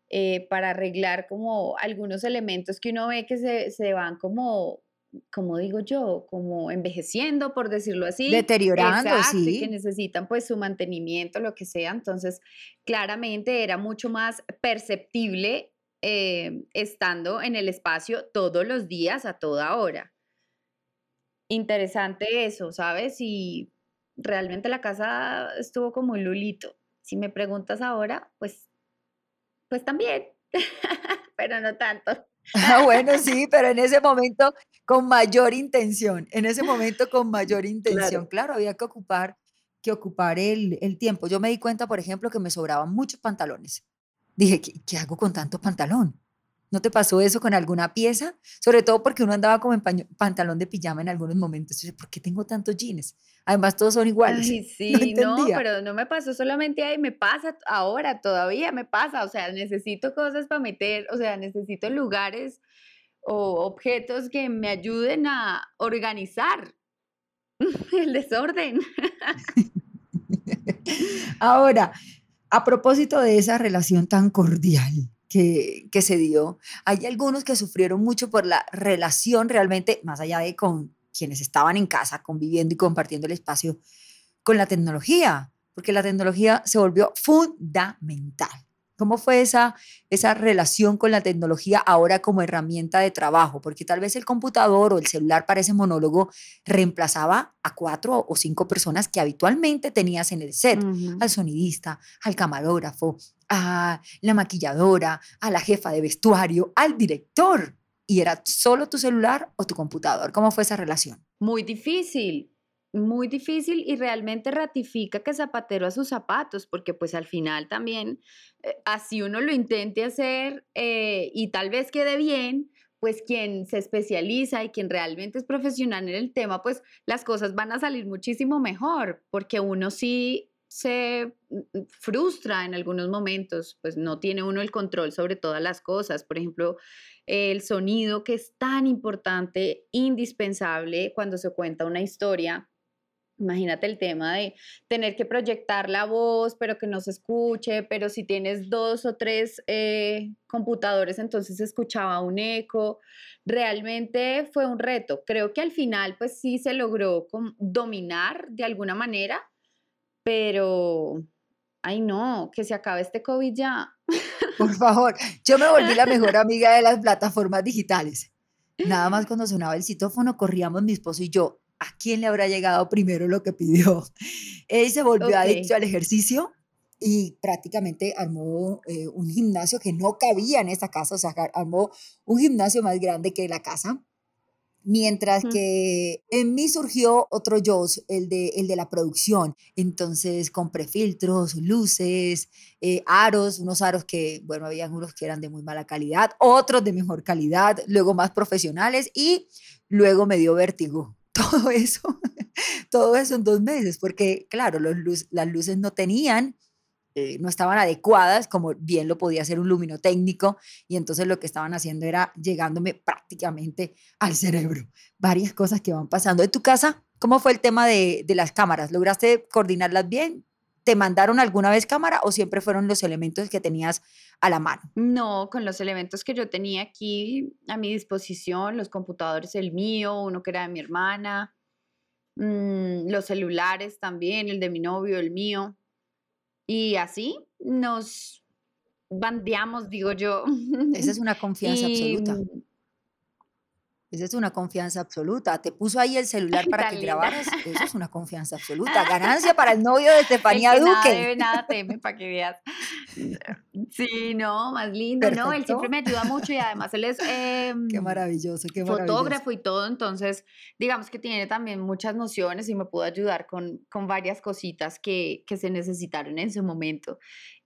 eh, 0.09 0.47
para 0.49 0.71
arreglar 0.71 1.27
como 1.27 1.77
algunos 1.79 2.23
elementos 2.23 2.79
que 2.79 2.91
uno 2.91 3.09
ve 3.09 3.27
que 3.27 3.39
se, 3.39 3.73
se 3.73 3.93
van 3.93 4.19
como 4.19 4.85
como 5.31 5.59
digo 5.59 5.81
yo, 5.81 6.27
como 6.31 6.71
envejeciendo, 6.71 7.53
por 7.53 7.69
decirlo 7.69 8.07
así. 8.07 8.31
Deteriorando, 8.31 9.11
sí. 9.31 9.61
que 9.61 9.69
necesitan 9.69 10.29
pues 10.29 10.47
su 10.47 10.57
mantenimiento, 10.57 11.41
lo 11.41 11.55
que 11.55 11.67
sea. 11.67 11.91
Entonces, 11.91 12.41
claramente 12.87 13.63
era 13.63 13.77
mucho 13.77 14.09
más 14.09 14.43
perceptible 14.63 15.75
eh, 16.03 16.65
estando 16.73 17.43
en 17.43 17.57
el 17.57 17.69
espacio 17.69 18.27
todos 18.33 18.67
los 18.67 18.89
días, 18.89 19.27
a 19.27 19.35
toda 19.35 19.77
hora. 19.77 20.15
Interesante 21.51 22.47
eso, 22.47 22.73
¿sabes? 22.73 23.17
Y 23.19 23.72
realmente 24.17 24.69
la 24.69 24.81
casa 24.81 25.51
estuvo 25.59 25.93
como 25.93 26.13
un 26.13 26.25
lulito. 26.25 26.77
Si 27.01 27.17
me 27.17 27.31
preguntas 27.31 27.81
ahora, 27.81 28.31
pues, 28.39 28.69
pues 29.69 29.85
también, 29.85 30.29
pero 31.37 31.61
no 31.61 31.77
tanto. 31.77 32.13
Ah, 32.55 32.83
bueno, 32.85 33.19
sí, 33.19 33.47
pero 33.51 33.69
en 33.69 33.79
ese 33.79 34.01
momento 34.01 34.55
con 34.85 35.07
mayor 35.07 35.55
intención, 35.55 36.29
en 36.33 36.45
ese 36.45 36.63
momento 36.63 37.09
con 37.09 37.31
mayor 37.31 37.67
intención. 37.67 38.27
Claro, 38.27 38.55
había 38.55 38.75
que 38.75 38.85
ocupar, 38.85 39.37
que 39.81 39.93
ocupar 39.93 40.39
el, 40.39 40.79
el, 40.81 40.99
tiempo. 40.99 41.29
Yo 41.29 41.41
me 41.41 41.49
di 41.49 41.59
cuenta, 41.59 41.87
por 41.87 41.99
ejemplo, 41.99 42.31
que 42.31 42.39
me 42.39 42.51
sobraban 42.51 42.93
muchos 42.93 43.21
pantalones. 43.21 43.85
Dije, 44.37 44.61
¿qué, 44.61 44.73
qué 44.87 44.99
hago 44.99 45.17
con 45.17 45.33
tanto 45.33 45.61
pantalón? 45.61 46.22
¿No 46.73 46.81
te 46.81 46.91
pasó 46.91 47.21
eso 47.21 47.39
con 47.39 47.53
alguna 47.53 47.93
pieza? 47.93 48.35
Sobre 48.61 48.83
todo 48.83 49.03
porque 49.03 49.23
uno 49.23 49.35
andaba 49.35 49.61
como 49.61 49.75
en 49.75 49.83
pantalón 50.17 50.59
de 50.59 50.67
pijama 50.67 51.03
en 51.03 51.11
algunos 51.11 51.37
momentos. 51.37 51.85
¿Por 51.99 52.09
qué 52.09 52.19
tengo 52.19 52.47
tantos 52.47 52.79
jeans? 52.79 53.15
Además, 53.45 53.77
todos 53.77 53.93
son 53.93 54.09
iguales. 54.09 54.47
sí, 54.79 55.15
no, 55.15 55.37
pero 55.55 55.83
no 55.83 55.93
me 55.93 56.07
pasó 56.07 56.33
solamente 56.33 56.83
ahí, 56.83 56.97
me 56.97 57.13
pasa 57.13 57.59
ahora, 57.67 58.23
todavía 58.23 58.73
me 58.73 58.87
pasa. 58.87 59.23
O 59.23 59.29
sea, 59.29 59.53
necesito 59.53 60.15
cosas 60.15 60.47
para 60.47 60.61
meter, 60.61 61.07
o 61.13 61.19
sea, 61.19 61.37
necesito 61.37 61.91
lugares 61.91 62.63
o 63.21 63.67
objetos 63.67 64.31
que 64.31 64.49
me 64.49 64.69
ayuden 64.69 65.27
a 65.27 65.63
organizar 65.77 66.75
el 67.93 68.15
desorden. 68.15 68.81
Ahora, 71.39 71.93
a 72.49 72.65
propósito 72.65 73.21
de 73.21 73.37
esa 73.37 73.59
relación 73.59 74.07
tan 74.07 74.31
cordial, 74.31 75.12
que, 75.33 76.03
se 76.03 76.17
dio. 76.17 76.59
Hay 76.85 77.07
algunos 77.07 77.45
que 77.45 77.57
sufrieron 77.57 78.03
mucho 78.03 78.29
por 78.31 78.45
la 78.45 78.67
relación 78.73 79.49
realmente, 79.49 80.01
más 80.05 80.21
allá 80.21 80.41
de 80.41 80.55
con 80.55 80.95
quienes 81.17 81.41
estaban 81.41 81.77
en 81.77 81.87
casa 81.87 82.23
conviviendo 82.23 82.75
y 82.75 82.77
compartiendo 82.77 83.27
el 83.27 83.33
espacio 83.33 83.79
con 84.43 84.57
la 84.57 84.67
tecnología, 84.67 85.53
porque 85.75 85.93
la 85.93 86.03
tecnología 86.03 86.63
se 86.67 86.79
volvió 86.79 87.13
fundamental. 87.17 88.51
¿Cómo 88.99 89.19
fue 89.19 89.41
esa, 89.41 89.75
esa 90.11 90.35
relación 90.35 90.97
con 90.97 91.11
la 91.11 91.23
tecnología 91.23 91.79
ahora 91.79 92.21
como 92.21 92.43
herramienta 92.43 93.01
de 93.01 93.11
trabajo? 93.11 93.61
Porque 93.61 93.85
tal 93.85 94.01
vez 94.01 94.15
el 94.17 94.25
computador 94.25 94.93
o 94.93 94.99
el 94.99 95.07
celular 95.07 95.47
para 95.47 95.61
ese 95.61 95.73
monólogo 95.73 96.31
reemplazaba 96.65 97.57
a 97.63 97.75
cuatro 97.75 98.25
o 98.29 98.37
cinco 98.37 98.69
personas 98.69 99.09
que 99.09 99.21
habitualmente 99.21 99.91
tenías 99.91 100.31
en 100.31 100.43
el 100.43 100.53
set, 100.53 100.85
al 101.21 101.31
sonidista, 101.31 101.99
al 102.23 102.37
camarógrafo, 102.37 103.17
a 103.53 104.01
la 104.23 104.35
maquilladora, 104.35 105.21
a 105.41 105.51
la 105.51 105.61
jefa 105.61 105.93
de 105.93 106.01
vestuario, 106.01 106.73
al 106.75 106.97
director. 106.97 107.77
Y 108.07 108.21
era 108.21 108.43
solo 108.45 108.89
tu 108.89 108.99
celular 108.99 109.53
o 109.57 109.65
tu 109.65 109.75
computador. 109.75 110.33
¿Cómo 110.33 110.51
fue 110.51 110.63
esa 110.63 110.77
relación? 110.77 111.25
Muy 111.39 111.63
difícil, 111.63 112.51
muy 112.93 113.29
difícil 113.29 113.85
y 113.87 113.97
realmente 113.97 114.51
ratifica 114.51 115.21
que 115.21 115.35
zapatero 115.35 115.87
a 115.87 115.91
sus 115.91 116.09
zapatos, 116.09 116.67
porque 116.67 116.95
pues 116.95 117.15
al 117.15 117.27
final 117.27 117.69
también, 117.69 118.21
eh, 118.63 118.77
así 118.85 119.23
uno 119.23 119.41
lo 119.41 119.53
intente 119.53 120.05
hacer 120.05 120.67
eh, 120.75 121.31
y 121.35 121.51
tal 121.51 121.71
vez 121.71 121.91
quede 121.91 122.17
bien, 122.17 122.71
pues 123.01 123.23
quien 123.27 123.67
se 123.67 123.79
especializa 123.79 124.63
y 124.65 124.71
quien 124.71 124.89
realmente 124.89 125.39
es 125.39 125.45
profesional 125.45 126.09
en 126.09 126.15
el 126.15 126.33
tema, 126.33 126.63
pues 126.63 126.83
las 127.05 127.25
cosas 127.25 127.55
van 127.55 127.73
a 127.73 127.81
salir 127.81 128.07
muchísimo 128.07 128.61
mejor, 128.61 129.25
porque 129.31 129.61
uno 129.61 129.91
sí 129.91 130.52
se 130.73 131.35
mm, 131.51 131.83
frustra 131.91 132.65
en 132.65 132.75
algunos 132.75 133.09
momentos, 133.09 133.79
pues 133.83 133.97
no 133.97 134.19
tiene 134.21 134.43
uno 134.43 134.63
el 134.63 134.71
control 134.71 135.13
sobre 135.13 135.37
todas 135.37 135.63
las 135.63 135.81
cosas. 135.81 136.25
Por 136.25 136.39
ejemplo, 136.39 136.77
el 137.27 137.63
sonido 137.63 138.25
que 138.25 138.35
es 138.35 138.55
tan 138.59 138.87
importante, 138.87 139.87
indispensable 139.93 141.13
cuando 141.15 141.39
se 141.39 141.53
cuenta 141.53 141.85
una 141.85 142.01
historia 142.01 142.69
Imagínate 143.39 143.87
el 143.87 143.99
tema 143.99 144.37
de 144.37 144.55
tener 144.87 145.17
que 145.17 145.25
proyectar 145.25 145.91
la 145.91 146.05
voz, 146.05 146.55
pero 146.55 146.79
que 146.79 146.87
no 146.87 147.01
se 147.01 147.11
escuche, 147.11 147.83
pero 147.83 148.09
si 148.09 148.25
tienes 148.25 148.71
dos 148.71 149.05
o 149.05 149.17
tres 149.17 149.63
eh, 149.67 150.33
computadores, 150.47 151.19
entonces 151.19 151.59
escuchaba 151.59 152.21
un 152.21 152.39
eco. 152.39 153.01
Realmente 153.45 154.49
fue 154.53 154.67
un 154.67 154.79
reto. 154.79 155.25
Creo 155.27 155.53
que 155.53 155.61
al 155.61 155.73
final, 155.73 156.15
pues 156.19 156.41
sí 156.41 156.59
se 156.59 156.73
logró 156.73 157.27
dominar 157.59 158.47
de 158.51 158.65
alguna 158.65 158.95
manera, 158.95 159.43
pero, 160.23 161.23
ay 161.83 162.01
no, 162.01 162.51
que 162.53 162.65
se 162.65 162.75
acabe 162.75 163.01
este 163.01 163.23
COVID 163.23 163.55
ya. 163.55 163.95
Por 164.59 164.75
favor, 164.77 165.15
yo 165.45 165.59
me 165.59 165.69
volví 165.69 165.95
la 165.95 166.07
mejor 166.07 166.37
amiga 166.37 166.75
de 166.75 166.83
las 166.83 167.01
plataformas 167.01 167.65
digitales. 167.65 168.33
Nada 168.87 169.11
más 169.11 169.27
cuando 169.27 169.47
sonaba 169.47 169.77
el 169.77 169.85
citófono, 169.85 170.37
corríamos 170.37 170.83
mi 170.83 170.93
esposo 170.93 171.23
y 171.23 171.31
yo, 171.31 171.61
¿a 171.79 171.87
quién 171.99 172.21
le 172.21 172.27
habrá 172.27 172.49
llegado 172.49 172.89
primero 172.89 173.29
lo 173.29 173.43
que 173.43 173.53
pidió? 173.53 174.05
Él 174.69 174.91
se 174.91 175.03
volvió 175.03 175.39
adicto 175.39 175.75
al 175.75 175.83
ejercicio 175.83 176.53
y 176.99 177.39
prácticamente 177.41 178.15
armó 178.17 178.81
eh, 178.87 179.09
un 179.09 179.29
gimnasio 179.29 179.79
que 179.79 179.93
no 179.93 180.19
cabía 180.19 180.61
en 180.61 180.69
esta 180.69 180.89
casa, 180.89 181.17
o 181.17 181.19
sea, 181.19 181.35
armó 181.55 181.91
un 182.25 182.39
gimnasio 182.39 182.83
más 182.83 182.99
grande 183.01 183.35
que 183.35 183.49
la 183.49 183.61
casa. 183.61 184.03
Mientras 184.85 185.45
que 185.45 186.25
en 186.31 186.55
mí 186.55 186.69
surgió 186.69 187.27
otro 187.31 187.59
yo, 187.59 187.85
el 188.09 188.29
de, 188.29 188.49
el 188.57 188.67
de 188.67 188.77
la 188.77 188.91
producción. 188.91 189.57
Entonces 189.77 190.51
compré 190.51 190.87
filtros, 190.87 191.55
luces, 191.55 192.49
eh, 192.81 193.03
aros, 193.07 193.59
unos 193.59 193.83
aros 193.83 194.05
que, 194.05 194.43
bueno, 194.45 194.67
habían 194.67 194.93
unos 194.93 195.15
que 195.15 195.25
eran 195.25 195.41
de 195.41 195.49
muy 195.49 195.63
mala 195.63 195.87
calidad, 195.87 196.33
otros 196.39 196.83
de 196.85 196.93
mejor 196.93 197.23
calidad, 197.23 197.83
luego 197.87 198.15
más 198.15 198.33
profesionales 198.33 199.11
y 199.15 199.49
luego 199.89 200.27
me 200.27 200.37
dio 200.37 200.55
vértigo 200.55 201.17
todo 201.33 201.71
eso, 201.71 202.21
todo 202.91 203.17
eso 203.17 203.35
en 203.37 203.45
dos 203.45 203.61
meses, 203.61 203.99
porque 203.99 204.47
claro, 204.51 204.81
los 204.81 205.27
las 205.31 205.49
luces 205.49 205.79
no 205.79 205.93
tenían, 205.93 206.57
eh, 207.15 207.39
no 207.41 207.49
estaban 207.49 207.79
adecuadas, 207.79 208.49
como 208.49 208.75
bien 208.75 209.09
lo 209.09 209.19
podía 209.19 209.43
hacer 209.43 209.61
un 209.61 209.69
luminotécnico, 209.69 210.59
y 210.89 210.97
entonces 210.97 211.27
lo 211.27 211.39
que 211.39 211.47
estaban 211.47 211.75
haciendo 211.75 212.07
era 212.07 212.33
llegándome 212.35 212.95
prácticamente 212.95 213.95
al 214.19 214.35
cerebro. 214.35 214.83
Varias 215.19 215.53
cosas 215.53 215.81
que 215.81 215.93
van 215.93 216.09
pasando. 216.09 216.43
¿En 216.43 216.51
tu 216.51 216.63
casa, 216.63 217.03
cómo 217.19 217.39
fue 217.39 217.53
el 217.53 217.61
tema 217.61 217.87
de, 217.87 218.25
de 218.27 218.35
las 218.35 218.53
cámaras? 218.53 218.93
¿Lograste 218.93 219.47
coordinarlas 219.51 220.09
bien? 220.09 220.45
¿Te 220.85 220.97
mandaron 220.97 221.39
alguna 221.39 221.71
vez 221.71 221.87
cámara 221.87 222.21
o 222.25 222.33
siempre 222.33 222.61
fueron 222.61 222.89
los 222.89 223.03
elementos 223.05 223.49
que 223.49 223.61
tenías 223.61 224.03
a 224.41 224.51
la 224.51 224.59
mano? 224.59 224.83
No, 224.97 225.49
con 225.51 225.65
los 225.65 225.81
elementos 225.81 226.25
que 226.25 226.35
yo 226.35 226.51
tenía 226.51 226.83
aquí 226.83 227.57
a 227.69 227.77
mi 227.77 227.93
disposición, 227.93 228.77
los 228.77 228.89
computadores, 228.89 229.55
el 229.55 229.73
mío, 229.73 230.21
uno 230.21 230.43
que 230.43 230.51
era 230.51 230.63
de 230.63 230.73
mi 230.73 230.81
hermana, 230.81 231.55
mm, 232.37 233.09
los 233.09 233.27
celulares 233.27 234.01
también, 234.01 234.49
el 234.49 234.59
de 234.59 234.71
mi 234.71 234.81
novio, 234.81 235.19
el 235.19 235.31
mío. 235.31 235.77
Y 236.67 236.97
así 236.97 237.39
nos 237.59 238.45
bandeamos, 239.11 239.89
digo 239.89 240.13
yo. 240.13 240.45
Esa 240.95 241.11
es 241.11 241.19
una 241.19 241.35
confianza 241.39 241.87
Y 241.89 242.17
absoluta. 242.17 242.39
Esa 244.13 244.27
es 244.27 244.35
una 244.35 244.53
confianza 244.53 245.01
absoluta. 245.01 245.61
Te 245.61 245.73
puso 245.73 245.99
ahí 245.99 246.17
el 246.17 246.27
celular 246.27 246.67
para 246.69 246.91
que 246.91 246.97
linda. 246.97 247.15
grabaras. 247.15 247.47
Eso 247.65 247.83
es 247.85 247.95
una 247.95 248.09
confianza 248.09 248.57
absoluta. 248.61 249.05
Ganancia 249.09 249.55
para 249.55 249.73
el 249.73 249.83
novio 249.83 250.11
de 250.13 250.19
El 250.19 250.23
Estefanía 250.23 250.75
que 250.75 250.81
nada 250.81 250.97
Duque. 251.03 251.15
debe, 251.17 251.37
nada 251.37 251.67
teme, 251.69 251.99
para 251.99 252.17
que 252.17 252.29
veas. 252.29 252.57
Sí, 253.91 254.35
no, 254.35 254.73
más 254.73 254.91
lindo, 254.93 255.31
¿no? 255.31 255.53
Él 255.53 255.65
siempre 255.65 255.89
me 255.89 255.99
ayuda 255.99 256.25
mucho 256.25 256.53
y 256.53 256.59
además 256.59 256.93
él 256.95 257.05
es 257.05 257.19
Qué 257.19 257.69
em, 257.71 257.89
maravilloso, 258.03 258.69
qué 258.73 258.85
maravilloso. 258.85 259.15
fotógrafo 259.15 259.51
y 259.51 259.57
todo, 259.57 259.87
entonces 259.87 260.45
digamos 260.79 261.11
que 261.11 261.19
tiene 261.19 261.47
también 261.47 261.81
muchas 261.81 262.15
nociones 262.15 262.69
y 262.69 262.75
me 262.75 262.85
pudo 262.85 263.03
ayudar 263.05 263.47
con, 263.47 263.79
con 263.91 264.07
varias 264.07 264.41
cositas 264.41 264.99
que, 264.99 265.45
que 265.47 265.57
se 265.57 265.71
necesitaron 265.71 266.39
en 266.39 266.51
su 266.53 266.63
momento. 266.63 267.19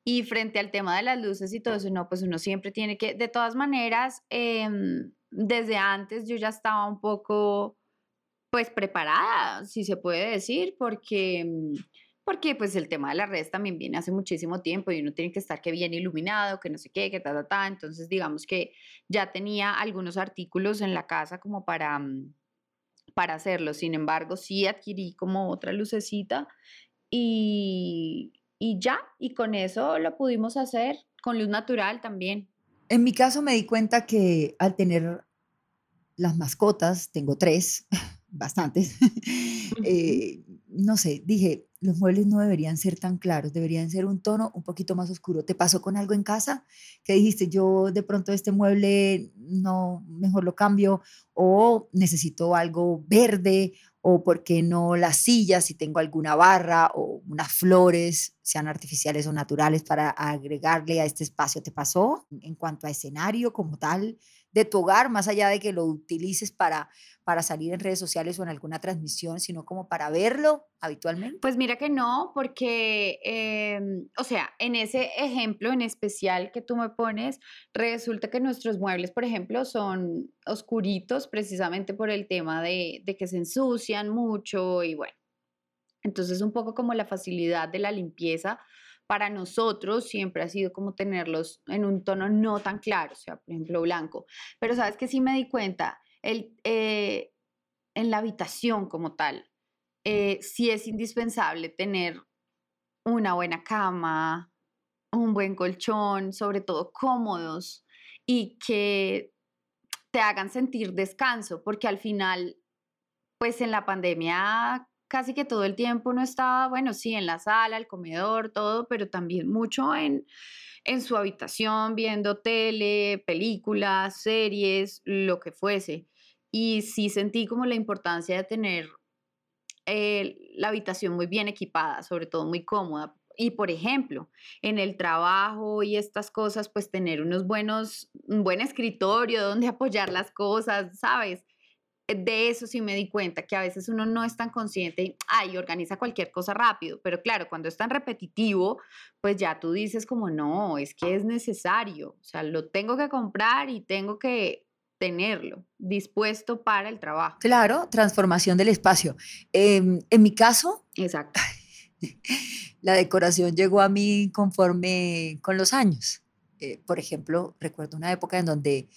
Y 0.04 0.22
frente 0.22 0.60
al 0.60 0.70
tema 0.70 0.96
de 0.96 1.02
las 1.02 1.18
luces 1.20 1.52
y 1.52 1.58
todo 1.60 1.74
eso, 1.74 1.90
no, 1.90 2.08
pues 2.08 2.22
uno 2.22 2.38
siempre 2.38 2.70
tiene 2.70 2.96
que, 2.96 3.14
de 3.14 3.26
todas 3.26 3.56
maneras, 3.56 4.22
em, 4.30 5.12
desde 5.36 5.76
antes 5.76 6.26
yo 6.26 6.36
ya 6.36 6.48
estaba 6.48 6.86
un 6.88 6.98
poco, 6.98 7.76
pues 8.50 8.70
preparada, 8.70 9.64
si 9.66 9.84
se 9.84 9.96
puede 9.96 10.30
decir, 10.30 10.74
porque, 10.78 11.44
mm, 11.44 11.74
porque 12.24 12.54
pues 12.54 12.74
el 12.74 12.88
tema 12.88 13.10
de 13.10 13.16
las 13.16 13.28
redes 13.28 13.50
también 13.50 13.78
viene 13.78 13.98
hace 13.98 14.10
muchísimo 14.12 14.62
tiempo 14.62 14.90
y 14.90 15.00
uno 15.00 15.12
tiene 15.12 15.30
que 15.30 15.38
estar 15.38 15.60
que 15.60 15.72
bien 15.72 15.92
iluminado, 15.92 16.58
que 16.58 16.70
no 16.70 16.78
sé 16.78 16.90
qué, 16.90 17.10
que 17.10 17.20
ta, 17.20 17.34
ta, 17.34 17.46
ta. 17.46 17.66
Entonces, 17.66 18.08
digamos 18.08 18.46
que 18.46 18.72
ya 19.08 19.30
tenía 19.30 19.74
algunos 19.74 20.16
artículos 20.16 20.80
en 20.80 20.94
la 20.94 21.06
casa 21.06 21.38
como 21.38 21.64
para, 21.66 21.98
mm, 21.98 22.32
para 23.14 23.34
hacerlo. 23.34 23.74
Sin 23.74 23.94
embargo, 23.94 24.36
sí 24.36 24.66
adquirí 24.66 25.14
como 25.14 25.50
otra 25.50 25.72
lucecita 25.72 26.48
y, 27.10 28.32
y 28.58 28.78
ya, 28.80 29.00
y 29.18 29.34
con 29.34 29.54
eso 29.54 29.98
lo 29.98 30.16
pudimos 30.16 30.56
hacer, 30.56 30.96
con 31.22 31.38
luz 31.38 31.48
natural 31.48 32.00
también. 32.00 32.48
En 32.88 33.04
mi 33.04 33.12
caso 33.12 33.42
me 33.42 33.52
di 33.52 33.66
cuenta 33.66 34.06
que 34.06 34.56
al 34.58 34.76
tener 34.76 35.25
las 36.16 36.36
mascotas, 36.36 37.10
tengo 37.10 37.36
tres, 37.36 37.86
bastantes, 38.28 38.96
eh, 39.84 40.44
no 40.68 40.96
sé, 40.96 41.22
dije, 41.24 41.66
los 41.80 41.98
muebles 41.98 42.26
no 42.26 42.38
deberían 42.40 42.76
ser 42.76 42.98
tan 42.98 43.18
claros, 43.18 43.52
deberían 43.52 43.90
ser 43.90 44.06
un 44.06 44.20
tono 44.20 44.50
un 44.54 44.62
poquito 44.62 44.94
más 44.94 45.10
oscuro. 45.10 45.44
¿Te 45.44 45.54
pasó 45.54 45.80
con 45.80 45.96
algo 45.96 46.14
en 46.14 46.22
casa 46.22 46.64
que 47.04 47.14
dijiste, 47.14 47.48
yo 47.48 47.92
de 47.92 48.02
pronto 48.02 48.32
este 48.32 48.52
mueble 48.52 49.32
no, 49.36 50.04
mejor 50.08 50.44
lo 50.44 50.54
cambio 50.54 51.02
o 51.34 51.88
necesito 51.92 52.54
algo 52.54 53.04
verde 53.06 53.74
o 54.00 54.22
por 54.22 54.42
qué 54.42 54.62
no 54.62 54.96
las 54.96 55.16
sillas 55.16 55.66
si 55.66 55.74
tengo 55.74 55.98
alguna 55.98 56.34
barra 56.34 56.90
o 56.94 57.22
unas 57.26 57.52
flores, 57.52 58.36
sean 58.42 58.68
artificiales 58.68 59.26
o 59.26 59.32
naturales 59.32 59.82
para 59.82 60.10
agregarle 60.10 61.00
a 61.00 61.04
este 61.04 61.24
espacio? 61.24 61.62
¿Te 61.62 61.72
pasó 61.72 62.26
en 62.40 62.54
cuanto 62.54 62.86
a 62.86 62.90
escenario 62.90 63.52
como 63.52 63.78
tal 63.78 64.18
de 64.56 64.64
tu 64.64 64.78
hogar, 64.78 65.10
más 65.10 65.28
allá 65.28 65.48
de 65.48 65.60
que 65.60 65.72
lo 65.72 65.84
utilices 65.84 66.50
para 66.50 66.88
para 67.26 67.42
salir 67.42 67.72
en 67.72 67.80
redes 67.80 67.98
sociales 67.98 68.38
o 68.38 68.44
en 68.44 68.50
alguna 68.50 68.80
transmisión, 68.80 69.40
sino 69.40 69.64
como 69.64 69.88
para 69.88 70.10
verlo 70.10 70.68
habitualmente? 70.80 71.38
Pues 71.42 71.56
mira 71.56 71.74
que 71.74 71.90
no, 71.90 72.30
porque, 72.32 73.18
em, 73.24 74.08
o 74.16 74.22
sea, 74.22 74.50
en 74.60 74.76
ese 74.76 75.10
ejemplo 75.18 75.72
en 75.72 75.82
especial 75.82 76.52
que 76.52 76.62
tú 76.62 76.76
me 76.76 76.88
pones, 76.90 77.40
resulta 77.74 78.30
que 78.30 78.38
nuestros 78.38 78.78
muebles, 78.78 79.10
por 79.10 79.24
ejemplo, 79.24 79.64
son 79.64 80.30
oscuritos 80.46 81.26
precisamente 81.26 81.94
por 81.94 82.10
el 82.10 82.28
tema 82.28 82.62
de, 82.62 83.02
de 83.04 83.16
que 83.16 83.26
se 83.26 83.38
ensucian 83.38 84.08
mucho 84.08 84.84
y 84.84 84.94
bueno, 84.94 85.14
entonces 86.04 86.40
un 86.42 86.52
poco 86.52 86.74
como 86.74 86.94
la 86.94 87.06
facilidad 87.06 87.68
de 87.68 87.80
la 87.80 87.90
limpieza 87.90 88.60
para 89.06 89.30
nosotros 89.30 90.08
siempre 90.08 90.42
ha 90.42 90.48
sido 90.48 90.72
como 90.72 90.94
tenerlos 90.94 91.62
en 91.66 91.84
un 91.84 92.04
tono 92.04 92.28
no 92.28 92.60
tan 92.60 92.78
claro, 92.78 93.12
o 93.12 93.16
sea, 93.16 93.36
por 93.36 93.54
ejemplo, 93.54 93.82
blanco. 93.82 94.26
Pero 94.58 94.74
sabes 94.74 94.96
que 94.96 95.08
sí 95.08 95.20
me 95.20 95.34
di 95.34 95.48
cuenta, 95.48 96.00
el, 96.22 96.56
eh, 96.64 97.32
en 97.94 98.10
la 98.10 98.18
habitación 98.18 98.88
como 98.88 99.14
tal 99.14 99.48
eh, 100.04 100.38
sí 100.40 100.70
es 100.70 100.86
indispensable 100.86 101.68
tener 101.68 102.22
una 103.04 103.34
buena 103.34 103.64
cama, 103.64 104.52
un 105.12 105.34
buen 105.34 105.54
colchón, 105.56 106.32
sobre 106.32 106.60
todo 106.60 106.92
cómodos 106.92 107.84
y 108.26 108.58
que 108.64 109.32
te 110.12 110.20
hagan 110.20 110.50
sentir 110.50 110.92
descanso, 110.92 111.62
porque 111.64 111.88
al 111.88 111.98
final, 111.98 112.56
pues 113.38 113.60
en 113.60 113.70
la 113.70 113.84
pandemia 113.84 114.88
casi 115.08 115.34
que 115.34 115.44
todo 115.44 115.64
el 115.64 115.74
tiempo 115.74 116.12
no 116.12 116.22
estaba, 116.22 116.68
bueno, 116.68 116.94
sí, 116.94 117.14
en 117.14 117.26
la 117.26 117.38
sala, 117.38 117.76
el 117.76 117.86
comedor, 117.86 118.50
todo, 118.50 118.86
pero 118.88 119.08
también 119.08 119.48
mucho 119.50 119.94
en, 119.94 120.26
en 120.84 121.02
su 121.02 121.16
habitación, 121.16 121.94
viendo 121.94 122.38
tele, 122.38 123.22
películas, 123.26 124.22
series, 124.22 125.02
lo 125.04 125.40
que 125.40 125.52
fuese. 125.52 126.06
Y 126.50 126.82
sí 126.82 127.10
sentí 127.10 127.46
como 127.46 127.66
la 127.66 127.74
importancia 127.74 128.36
de 128.36 128.44
tener 128.44 128.88
eh, 129.86 130.36
la 130.56 130.68
habitación 130.68 131.14
muy 131.14 131.26
bien 131.26 131.48
equipada, 131.48 132.02
sobre 132.02 132.26
todo 132.26 132.46
muy 132.46 132.64
cómoda. 132.64 133.14
Y 133.36 133.50
por 133.50 133.70
ejemplo, 133.70 134.30
en 134.62 134.78
el 134.78 134.96
trabajo 134.96 135.82
y 135.82 135.96
estas 135.96 136.30
cosas, 136.30 136.68
pues 136.68 136.90
tener 136.90 137.20
unos 137.20 137.46
buenos, 137.46 138.10
un 138.24 138.42
buen 138.42 138.60
escritorio 138.60 139.42
donde 139.42 139.68
apoyar 139.68 140.10
las 140.10 140.30
cosas, 140.30 140.98
¿sabes? 140.98 141.44
De 142.08 142.48
eso 142.48 142.68
sí 142.68 142.80
me 142.80 142.94
di 142.94 143.08
cuenta, 143.08 143.42
que 143.42 143.56
a 143.56 143.60
veces 143.60 143.88
uno 143.88 144.06
no 144.06 144.22
es 144.22 144.36
tan 144.36 144.50
consciente 144.50 145.02
y, 145.02 145.16
ay, 145.26 145.56
organiza 145.56 145.96
cualquier 145.96 146.30
cosa 146.30 146.54
rápido, 146.54 147.00
pero 147.02 147.20
claro, 147.20 147.48
cuando 147.48 147.68
es 147.68 147.76
tan 147.76 147.90
repetitivo, 147.90 148.80
pues 149.20 149.36
ya 149.36 149.58
tú 149.58 149.72
dices 149.72 150.06
como, 150.06 150.30
no, 150.30 150.78
es 150.78 150.94
que 150.94 151.16
es 151.16 151.24
necesario, 151.24 152.10
o 152.10 152.24
sea, 152.24 152.44
lo 152.44 152.68
tengo 152.68 152.96
que 152.96 153.08
comprar 153.08 153.70
y 153.70 153.80
tengo 153.80 154.20
que 154.20 154.66
tenerlo 154.98 155.64
dispuesto 155.78 156.62
para 156.62 156.88
el 156.88 157.00
trabajo. 157.00 157.38
Claro, 157.40 157.88
transformación 157.90 158.56
del 158.56 158.68
espacio. 158.68 159.16
Em, 159.52 160.00
en 160.08 160.22
mi 160.22 160.34
caso, 160.34 160.86
Exacto. 160.94 161.40
la 162.82 162.94
decoración 162.94 163.54
llegó 163.54 163.80
a 163.80 163.88
mí 163.88 164.30
conforme 164.32 165.38
con 165.42 165.56
los 165.56 165.72
años. 165.72 166.22
Eh, 166.60 166.80
por 166.86 166.98
ejemplo, 166.98 167.54
recuerdo 167.60 167.96
una 167.96 168.12
época 168.12 168.38
en 168.38 168.46
donde 168.46 168.88